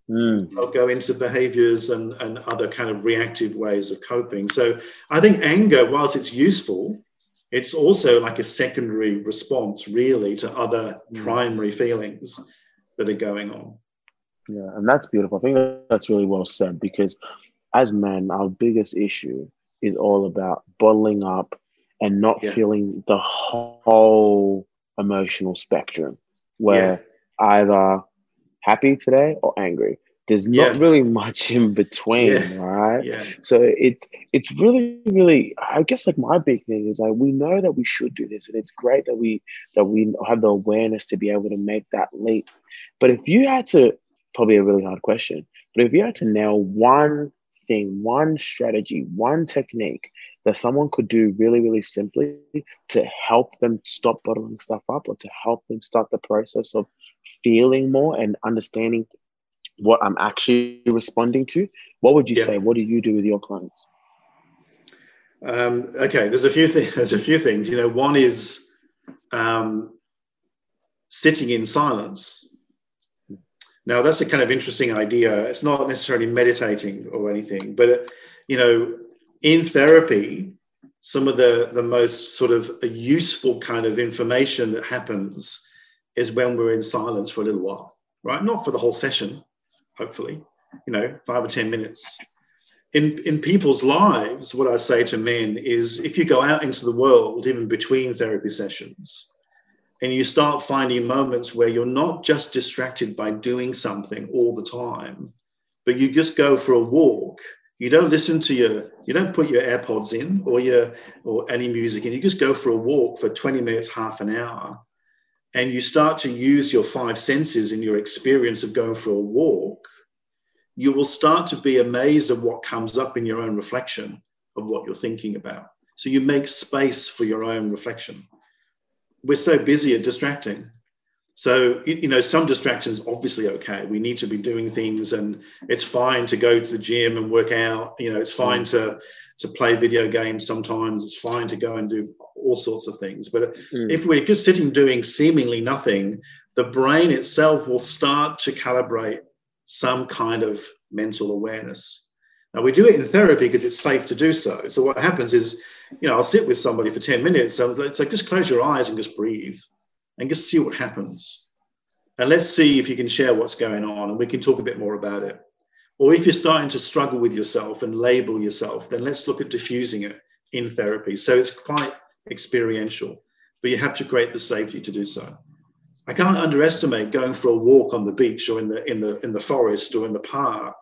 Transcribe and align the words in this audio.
Mm. 0.09 0.55
They'll 0.55 0.71
go 0.71 0.87
into 0.87 1.15
behaviors 1.15 1.91
and, 1.91 2.13
and 2.15 2.39
other 2.39 2.69
kind 2.69 2.91
of 2.91 3.05
reactive 3.05 3.57
ways 3.57 3.91
of 3.91 3.99
coping. 4.09 4.49
So 4.49 4.79
I 5.11 5.19
think 5.19 5.45
anger, 5.45 5.91
whilst 5.91 6.15
it's 6.15 6.33
useful, 6.33 7.03
it's 7.51 7.75
also 7.75 8.21
like 8.21 8.39
a 8.39 8.45
secondary 8.45 9.17
response, 9.17 9.89
really, 9.89 10.37
to 10.37 10.57
other 10.57 11.01
mm. 11.13 11.23
primary 11.25 11.73
feelings 11.73 12.39
that 12.99 13.09
are 13.09 13.15
going 13.15 13.51
on. 13.51 13.79
Yeah, 14.49 14.69
and 14.77 14.89
that's 14.89 15.09
beautiful. 15.09 15.39
I 15.39 15.41
think 15.41 15.59
that's 15.91 16.09
really 16.09 16.27
well 16.27 16.47
said 16.47 16.79
because 16.79 17.17
as 17.75 17.93
men, 17.93 18.31
our 18.31 18.49
biggest 18.49 18.97
issue 18.97 19.51
is 19.83 19.97
all 19.97 20.27
about 20.27 20.63
bottling 20.79 21.23
up 21.23 21.59
and 22.01 22.21
not 22.21 22.41
yeah. 22.43 22.51
feeling 22.51 23.03
the 23.07 23.19
whole 23.19 24.67
emotional 24.99 25.55
spectrum 25.57 26.19
where 26.59 27.05
yeah. 27.41 27.47
either 27.47 28.03
happy 28.63 28.97
today 28.97 29.37
or 29.43 29.53
angry 29.59 29.99
there's 30.29 30.49
not 30.49 30.75
yeah. 30.75 30.81
really 30.81 31.03
much 31.23 31.51
in 31.51 31.75
between 31.75 32.29
yeah. 32.29 32.57
right 32.57 33.05
yeah. 33.05 33.25
so 33.43 33.61
it's 33.63 34.09
it's 34.33 34.59
really 34.61 35.01
really 35.07 35.55
i 35.59 35.83
guess 35.83 36.07
like 36.07 36.19
my 36.19 36.39
big 36.39 36.65
thing 36.67 36.89
is 36.89 36.99
like 36.99 37.13
we 37.15 37.33
know 37.33 37.61
that 37.61 37.73
we 37.73 37.85
should 37.85 38.15
do 38.15 38.27
this 38.29 38.49
and 38.49 38.57
it's 38.57 38.71
great 38.71 39.05
that 39.07 39.17
we 39.17 39.43
that 39.75 39.85
we 39.85 40.13
have 40.27 40.41
the 40.41 40.49
awareness 40.49 41.07
to 41.07 41.17
be 41.17 41.31
able 41.31 41.49
to 41.49 41.57
make 41.57 41.85
that 41.93 42.09
leap 42.13 42.49
but 42.99 43.11
if 43.11 43.21
you 43.27 43.47
had 43.47 43.67
to 43.67 43.93
probably 44.35 44.57
a 44.57 44.63
really 44.63 44.85
hard 44.85 45.03
question 45.03 45.47
but 45.75 45.85
if 45.85 45.93
you 45.93 46.03
had 46.03 46.15
to 46.15 46.25
nail 46.25 46.61
one 46.61 47.31
thing, 47.67 48.03
one 48.03 48.39
strategy, 48.39 49.07
one 49.15 49.47
technique 49.47 50.11
that 50.45 50.57
someone 50.57 50.89
could 50.91 51.09
do 51.09 51.35
really, 51.39 51.61
really 51.61 51.83
simply 51.83 52.37
to 52.89 53.05
help 53.05 53.59
them 53.59 53.81
stop 53.85 54.23
bottling 54.25 54.61
stuff 54.61 54.83
up 54.89 55.09
or 55.09 55.17
to 55.17 55.29
help 55.43 55.67
them 55.69 55.83
start 55.83 56.09
the 56.11 56.19
process 56.19 56.75
of 56.75 56.87
feeling 57.43 57.91
more 57.91 58.21
and 58.21 58.37
understanding 58.45 59.07
what 59.79 60.01
I'm 60.03 60.17
actually 60.19 60.83
responding 60.87 61.47
to, 61.47 61.69
what 62.01 62.15
would 62.15 62.31
you 62.31 62.37
yeah. 62.37 62.45
say? 62.45 62.59
What 62.59 62.77
do 62.77 62.83
you 62.83 63.01
do 63.01 63.15
with 63.15 63.25
your 63.25 63.41
clients? 63.41 63.87
Um, 65.45 65.93
okay, 65.97 66.29
there's 66.29 66.45
a 66.45 66.51
few 66.51 66.67
things. 66.67 66.95
There's 66.97 67.13
a 67.13 67.19
few 67.19 67.39
things. 67.39 67.69
You 67.69 67.77
know, 67.77 67.89
one 67.89 68.17
is 68.17 68.67
um, 69.33 69.99
sitting 71.09 71.51
in 71.51 71.67
silence 71.67 72.46
now, 73.87 74.03
that's 74.03 74.21
a 74.21 74.27
kind 74.27 74.43
of 74.43 74.51
interesting 74.51 74.93
idea. 74.93 75.45
It's 75.45 75.63
not 75.63 75.89
necessarily 75.89 76.27
meditating 76.27 77.07
or 77.13 77.31
anything, 77.31 77.77
but, 77.77 78.11
you 78.49 78.59
know, 78.59 78.99
in 79.43 79.65
therapy, 79.65 80.53
some 81.01 81.29
of 81.29 81.37
the, 81.37 81.71
the 81.73 81.85
most 81.85 82.37
sort 82.37 82.51
of 82.51 82.79
useful 82.83 83.61
kind 83.61 83.87
of 83.87 84.01
information 84.01 84.73
that 84.73 84.85
happens 84.85 85.65
is 86.17 86.33
when 86.33 86.57
we're 86.57 86.75
in 86.75 86.83
silence 86.83 87.31
for 87.31 87.43
a 87.43 87.45
little 87.45 87.61
while, 87.61 87.97
right? 88.25 88.43
Not 88.43 88.65
for 88.65 88.73
the 88.73 88.79
whole 88.79 88.93
session, 88.93 89.45
hopefully, 89.97 90.43
you 90.85 90.93
know, 90.93 91.21
five 91.25 91.45
or 91.45 91.49
10 91.49 91.71
minutes. 91.71 92.19
In, 92.93 93.21
in 93.25 93.39
people's 93.39 93.85
lives, 93.85 94.53
what 94.53 94.67
I 94.67 94.79
say 94.79 95.05
to 95.05 95.17
men 95.17 95.59
is 95.59 96.01
if 96.03 96.19
you 96.19 96.25
go 96.25 96.43
out 96.43 96.65
into 96.65 96.85
the 96.85 96.97
world, 96.97 97.47
even 97.47 97.69
between 97.69 98.15
therapy 98.15 98.49
sessions, 98.49 99.36
and 100.03 100.13
you 100.13 100.25
start 100.25 100.63
finding 100.63 101.07
moments 101.07 101.55
where 101.55 101.69
you're 101.69 101.87
not 101.87 102.23
just 102.23 102.53
distracted 102.53 103.17
by 103.17 103.31
doing 103.31 103.73
something 103.73 104.29
all 104.33 104.55
the 104.55 104.63
time, 104.63 105.33
but 105.85 105.97
you 105.97 106.11
just 106.13 106.37
go 106.37 106.57
for 106.57 106.73
a 106.73 106.81
walk. 106.81 107.41
You 107.79 107.91
don't 107.91 108.11
listen 108.11 108.41
to 108.41 108.55
your, 108.55 108.91
you 109.05 109.15
don't 109.15 109.35
put 109.35 109.51
your 109.51 109.63
AirPods 109.63 110.19
in 110.19 110.43
or 110.45 110.61
your 110.61 110.95
or 111.25 111.51
any 111.51 111.69
music, 111.69 112.05
and 112.05 112.13
you 112.13 112.21
just 112.21 112.41
go 112.41 112.53
for 112.53 112.71
a 112.71 112.77
walk 112.77 113.19
for 113.19 113.29
20 113.29 113.61
minutes, 113.61 113.89
half 113.89 114.21
an 114.21 114.35
hour, 114.35 114.81
and 115.55 115.73
you 115.73 115.81
start 115.81 116.19
to 116.19 116.31
use 116.31 116.73
your 116.73 116.85
five 116.85 117.19
senses 117.19 117.73
in 117.73 117.83
your 117.83 117.97
experience 117.97 118.63
of 118.63 118.73
going 118.73 118.95
for 118.95 119.11
a 119.11 119.19
walk. 119.19 119.87
You 120.75 120.93
will 120.93 121.07
start 121.07 121.47
to 121.49 121.57
be 121.57 121.79
amazed 121.79 122.31
at 122.31 122.39
what 122.39 122.63
comes 122.63 122.99
up 122.99 123.17
in 123.17 123.25
your 123.25 123.41
own 123.41 123.57
reflection 123.57 124.23
of 124.57 124.67
what 124.67 124.85
you're 124.85 124.95
thinking 124.95 125.37
about. 125.37 125.69
So 125.97 126.11
you 126.11 126.21
make 126.21 126.49
space 126.49 127.09
for 127.09 127.25
your 127.25 127.45
own 127.45 127.71
reflection 127.71 128.27
we're 129.27 129.37
so 129.37 129.59
busy 129.59 129.95
at 129.95 130.05
distracting. 130.05 130.71
So, 131.35 131.83
you 131.85 132.09
know, 132.09 132.23
some 132.23 132.47
distractions 132.47 133.07
obviously 133.07 133.47
okay. 133.49 133.85
We 133.85 133.99
need 133.99 134.17
to 134.19 134.27
be 134.27 134.39
doing 134.39 134.71
things 134.71 135.13
and 135.13 135.43
it's 135.69 135.85
fine 135.85 136.25
to 136.29 136.37
go 136.37 136.59
to 136.59 136.73
the 136.73 136.79
gym 136.79 137.19
and 137.19 137.31
work 137.31 137.53
out. 137.53 137.95
You 137.99 138.13
know, 138.13 138.21
it's 138.21 138.33
fine 138.33 138.63
mm. 138.63 138.71
to 138.71 139.01
to 139.41 139.49
play 139.49 139.77
video 139.77 140.09
games 140.09 140.47
sometimes. 140.47 141.05
It's 141.05 141.19
fine 141.19 141.47
to 141.49 141.57
go 141.57 141.77
and 141.77 141.91
do 141.91 142.15
all 142.35 142.57
sorts 142.57 142.89
of 142.89 142.99
things. 142.99 143.29
But 143.29 143.55
mm. 143.55 143.91
if 143.91 144.07
we're 144.07 144.25
just 144.25 144.47
sitting 144.47 144.71
doing 144.71 145.03
seemingly 145.03 145.61
nothing, 145.61 146.23
the 146.55 146.65
brain 146.65 147.11
itself 147.11 147.69
will 147.69 147.81
start 147.81 148.39
to 148.41 148.53
calibrate 148.53 149.21
some 149.67 150.07
kind 150.07 150.43
of 150.43 150.65
mental 150.91 151.33
awareness. 151.33 152.06
Now 152.57 152.63
we 152.63 152.73
do 152.73 152.89
it 152.89 152.97
in 152.97 153.07
therapy 153.07 153.47
because 153.47 153.63
it's 153.63 153.79
safe 153.79 154.07
to 154.07 154.17
do 154.17 154.33
so. 154.33 154.67
So 154.69 154.83
what 154.83 154.99
happens 154.99 155.33
is 155.33 155.63
you 156.01 156.09
know, 156.09 156.17
I'll 156.17 156.25
sit 156.25 156.47
with 156.47 156.59
somebody 156.59 156.91
for 156.91 157.01
10 157.01 157.23
minutes. 157.23 157.57
So 157.57 157.71
it's 157.81 157.99
like, 157.99 158.11
just 158.11 158.29
close 158.29 158.51
your 158.51 158.63
eyes 158.63 158.89
and 158.89 158.97
just 158.97 159.17
breathe 159.17 159.59
and 160.19 160.29
just 160.29 160.51
see 160.51 160.59
what 160.59 160.77
happens. 160.77 161.47
And 162.19 162.29
let's 162.29 162.49
see 162.49 162.79
if 162.79 162.89
you 162.89 162.97
can 162.97 163.09
share 163.09 163.35
what's 163.35 163.55
going 163.55 163.85
on 163.85 164.11
and 164.11 164.19
we 164.19 164.27
can 164.27 164.41
talk 164.41 164.59
a 164.59 164.65
bit 164.65 164.79
more 164.79 164.95
about 164.95 165.23
it. 165.23 165.41
Or 165.99 166.15
if 166.15 166.27
you're 166.27 166.33
starting 166.33 166.69
to 166.71 166.79
struggle 166.79 167.19
with 167.19 167.33
yourself 167.33 167.83
and 167.83 167.95
label 167.95 168.41
yourself, 168.41 168.91
then 168.91 169.05
let's 169.05 169.29
look 169.29 169.41
at 169.41 169.51
diffusing 169.51 170.03
it 170.03 170.21
in 170.53 170.71
therapy. 170.71 171.17
So 171.17 171.37
it's 171.37 171.51
quite 171.51 171.95
experiential, 172.31 173.23
but 173.63 173.71
you 173.71 173.79
have 173.79 173.97
to 173.97 174.05
create 174.05 174.33
the 174.33 174.39
safety 174.39 174.81
to 174.81 174.93
do 174.93 175.05
so. 175.05 175.39
I 176.07 176.13
can't 176.13 176.37
underestimate 176.37 177.11
going 177.11 177.35
for 177.35 177.49
a 177.49 177.57
walk 177.57 177.93
on 177.93 178.05
the 178.05 178.13
beach 178.13 178.49
or 178.49 178.61
in 178.61 178.69
the 178.69 178.85
in 178.89 179.01
the 179.01 179.19
in 179.21 179.33
the 179.33 179.41
forest 179.41 179.95
or 179.95 180.07
in 180.07 180.13
the 180.13 180.21
park 180.21 180.77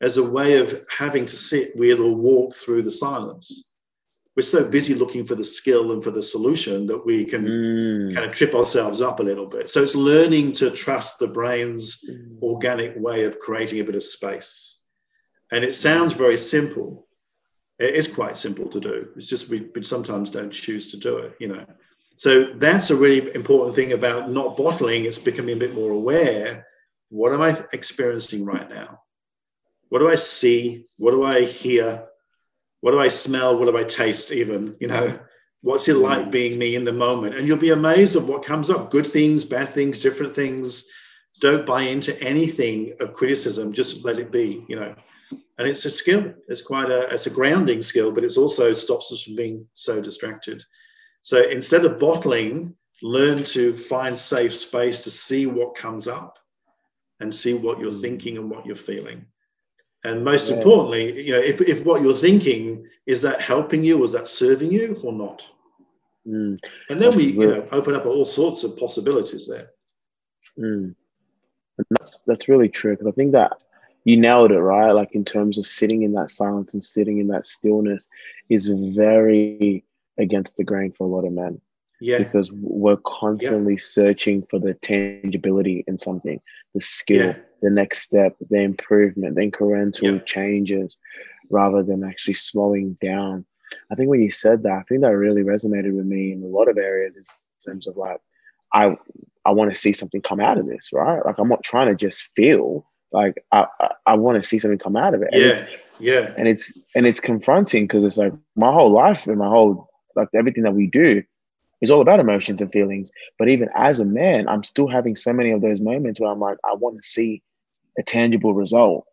as 0.00 0.16
a 0.16 0.24
way 0.28 0.58
of 0.58 0.84
having 0.98 1.26
to 1.26 1.36
sit 1.36 1.76
with 1.76 1.98
or 1.98 2.14
walk 2.14 2.54
through 2.54 2.82
the 2.82 2.90
silence 2.90 3.70
we're 4.36 4.42
so 4.42 4.70
busy 4.70 4.94
looking 4.94 5.26
for 5.26 5.34
the 5.34 5.44
skill 5.44 5.92
and 5.92 6.02
for 6.02 6.10
the 6.10 6.22
solution 6.22 6.86
that 6.86 7.04
we 7.04 7.24
can 7.24 7.44
mm. 7.44 8.14
kind 8.14 8.26
of 8.26 8.32
trip 8.32 8.54
ourselves 8.54 9.02
up 9.02 9.20
a 9.20 9.22
little 9.22 9.46
bit. 9.46 9.68
So 9.68 9.82
it's 9.82 9.94
learning 9.94 10.52
to 10.52 10.70
trust 10.70 11.18
the 11.18 11.26
brain's 11.26 12.02
mm. 12.08 12.40
organic 12.40 12.94
way 12.96 13.24
of 13.24 13.38
creating 13.38 13.80
a 13.80 13.84
bit 13.84 13.96
of 13.96 14.02
space. 14.02 14.80
And 15.52 15.64
it 15.64 15.74
sounds 15.74 16.12
very 16.12 16.36
simple. 16.36 17.08
It 17.78 17.94
is 17.94 18.06
quite 18.06 18.38
simple 18.38 18.68
to 18.68 18.80
do. 18.80 19.08
It's 19.16 19.28
just 19.28 19.48
we, 19.48 19.68
we 19.74 19.82
sometimes 19.82 20.30
don't 20.30 20.52
choose 20.52 20.90
to 20.92 20.96
do 20.96 21.18
it, 21.18 21.34
you 21.40 21.48
know. 21.48 21.66
So 22.16 22.52
that's 22.54 22.90
a 22.90 22.96
really 22.96 23.34
important 23.34 23.74
thing 23.74 23.92
about 23.92 24.30
not 24.30 24.56
bottling. 24.56 25.06
It's 25.06 25.18
becoming 25.18 25.54
a 25.54 25.58
bit 25.58 25.74
more 25.74 25.90
aware. 25.90 26.66
What 27.08 27.34
am 27.34 27.42
I 27.42 27.62
experiencing 27.72 28.44
right 28.44 28.68
now? 28.70 29.00
What 29.90 29.98
do 29.98 30.08
I 30.08 30.14
see? 30.14 30.86
What 30.96 31.10
do 31.10 31.24
I 31.24 31.44
hear? 31.44 32.04
What 32.80 32.92
do 32.92 33.00
I 33.00 33.08
smell? 33.08 33.58
What 33.58 33.66
do 33.66 33.76
I 33.76 33.84
taste? 33.84 34.32
Even, 34.32 34.76
you 34.80 34.86
know, 34.86 35.18
what's 35.60 35.88
it 35.88 35.96
like 35.96 36.30
being 36.30 36.58
me 36.58 36.76
in 36.76 36.84
the 36.84 36.92
moment? 36.92 37.34
And 37.34 37.46
you'll 37.46 37.58
be 37.58 37.70
amazed 37.70 38.16
at 38.16 38.22
what 38.22 38.44
comes 38.44 38.70
up 38.70 38.90
good 38.90 39.06
things, 39.06 39.44
bad 39.44 39.68
things, 39.68 39.98
different 39.98 40.32
things. 40.32 40.88
Don't 41.40 41.66
buy 41.66 41.82
into 41.82 42.18
anything 42.22 42.94
of 43.00 43.12
criticism, 43.12 43.72
just 43.72 44.04
let 44.04 44.18
it 44.18 44.32
be, 44.32 44.64
you 44.68 44.76
know. 44.76 44.94
And 45.58 45.68
it's 45.68 45.84
a 45.84 45.90
skill. 45.90 46.34
It's 46.48 46.62
quite 46.62 46.90
a 46.90 47.12
it's 47.12 47.26
a 47.26 47.30
grounding 47.30 47.82
skill, 47.82 48.12
but 48.12 48.24
it 48.24 48.36
also 48.38 48.72
stops 48.72 49.12
us 49.12 49.22
from 49.22 49.36
being 49.36 49.66
so 49.74 50.00
distracted. 50.00 50.62
So 51.22 51.42
instead 51.48 51.84
of 51.84 51.98
bottling, 51.98 52.76
learn 53.02 53.42
to 53.44 53.76
find 53.76 54.16
safe 54.16 54.56
space 54.56 55.00
to 55.00 55.10
see 55.10 55.46
what 55.46 55.74
comes 55.74 56.08
up 56.08 56.38
and 57.20 57.34
see 57.34 57.54
what 57.54 57.78
you're 57.78 57.90
hmm. 57.90 58.00
thinking 58.00 58.36
and 58.38 58.50
what 58.50 58.64
you're 58.66 58.76
feeling. 58.76 59.26
And 60.04 60.24
most 60.24 60.48
yeah. 60.48 60.56
importantly, 60.56 61.22
you 61.22 61.32
know, 61.32 61.40
if, 61.40 61.60
if 61.60 61.84
what 61.84 62.02
you're 62.02 62.14
thinking 62.14 62.86
is 63.06 63.22
that 63.22 63.40
helping 63.40 63.84
you, 63.84 64.02
is 64.04 64.12
that 64.12 64.28
serving 64.28 64.72
you 64.72 64.96
or 65.04 65.12
not? 65.12 65.42
Mm. 66.26 66.58
And 66.88 67.02
then 67.02 67.16
we, 67.16 67.32
you 67.32 67.46
know, 67.46 67.68
open 67.72 67.94
up 67.94 68.06
all 68.06 68.24
sorts 68.24 68.64
of 68.64 68.78
possibilities 68.78 69.46
there. 69.46 69.70
Mm. 70.58 70.94
That's, 71.90 72.18
that's 72.26 72.48
really 72.48 72.68
true 72.68 72.92
because 72.92 73.06
I 73.06 73.12
think 73.12 73.32
that 73.32 73.52
you 74.04 74.16
nailed 74.16 74.52
it, 74.52 74.60
right? 74.60 74.92
Like 74.92 75.12
in 75.12 75.24
terms 75.24 75.58
of 75.58 75.66
sitting 75.66 76.02
in 76.02 76.12
that 76.14 76.30
silence 76.30 76.72
and 76.72 76.84
sitting 76.84 77.18
in 77.18 77.28
that 77.28 77.46
stillness 77.46 78.08
is 78.48 78.68
very 78.68 79.84
against 80.18 80.56
the 80.56 80.64
grain 80.64 80.92
for 80.92 81.04
a 81.04 81.10
lot 81.10 81.26
of 81.26 81.32
men. 81.32 81.60
Yeah. 82.00 82.18
Because 82.18 82.50
we're 82.52 82.96
constantly 83.04 83.74
yeah. 83.74 83.82
searching 83.82 84.46
for 84.50 84.58
the 84.58 84.72
tangibility 84.72 85.84
in 85.86 85.98
something, 85.98 86.40
the 86.74 86.80
skill, 86.80 87.26
yeah. 87.26 87.36
The 87.62 87.70
next 87.70 88.02
step, 88.02 88.36
the 88.50 88.60
improvement, 88.60 89.34
the 89.36 89.50
incremental 89.50 90.18
yeah. 90.18 90.18
changes, 90.24 90.96
rather 91.50 91.82
than 91.82 92.04
actually 92.04 92.34
slowing 92.34 92.96
down. 93.00 93.44
I 93.90 93.94
think 93.94 94.08
when 94.08 94.22
you 94.22 94.30
said 94.30 94.62
that, 94.64 94.72
I 94.72 94.82
think 94.82 95.02
that 95.02 95.16
really 95.16 95.42
resonated 95.42 95.94
with 95.94 96.06
me 96.06 96.32
in 96.32 96.42
a 96.42 96.46
lot 96.46 96.68
of 96.68 96.78
areas 96.78 97.14
in 97.16 97.22
terms 97.64 97.86
of 97.86 97.96
like, 97.96 98.20
I 98.72 98.96
I 99.44 99.52
want 99.52 99.72
to 99.72 99.78
see 99.78 99.92
something 99.92 100.20
come 100.20 100.40
out 100.40 100.58
of 100.58 100.66
this, 100.66 100.90
right? 100.92 101.24
Like 101.24 101.38
I'm 101.38 101.48
not 101.48 101.62
trying 101.62 101.88
to 101.88 101.94
just 101.94 102.28
feel 102.36 102.86
like 103.12 103.44
I 103.52 103.66
I, 103.80 103.90
I 104.06 104.14
want 104.14 104.42
to 104.42 104.48
see 104.48 104.58
something 104.58 104.78
come 104.78 104.96
out 104.96 105.14
of 105.14 105.22
it. 105.22 105.30
And 105.32 105.42
yeah, 105.42 105.66
yeah. 105.98 106.34
And 106.36 106.48
it's 106.48 106.76
and 106.94 107.06
it's 107.06 107.20
confronting 107.20 107.84
because 107.84 108.04
it's 108.04 108.18
like 108.18 108.32
my 108.56 108.72
whole 108.72 108.90
life 108.90 109.26
and 109.26 109.38
my 109.38 109.48
whole 109.48 109.88
like 110.16 110.28
everything 110.34 110.64
that 110.64 110.74
we 110.74 110.86
do 110.86 111.22
is 111.80 111.90
all 111.90 112.00
about 112.00 112.20
emotions 112.20 112.60
and 112.60 112.72
feelings. 112.72 113.10
But 113.38 113.48
even 113.48 113.68
as 113.74 114.00
a 114.00 114.04
man, 114.04 114.48
I'm 114.48 114.62
still 114.62 114.88
having 114.88 115.16
so 115.16 115.32
many 115.32 115.50
of 115.50 115.62
those 115.62 115.80
moments 115.80 116.20
where 116.20 116.30
I'm 116.30 116.40
like, 116.40 116.58
I 116.64 116.74
want 116.74 116.96
to 116.96 117.02
see 117.02 117.42
a 117.98 118.02
tangible 118.02 118.54
result. 118.54 119.06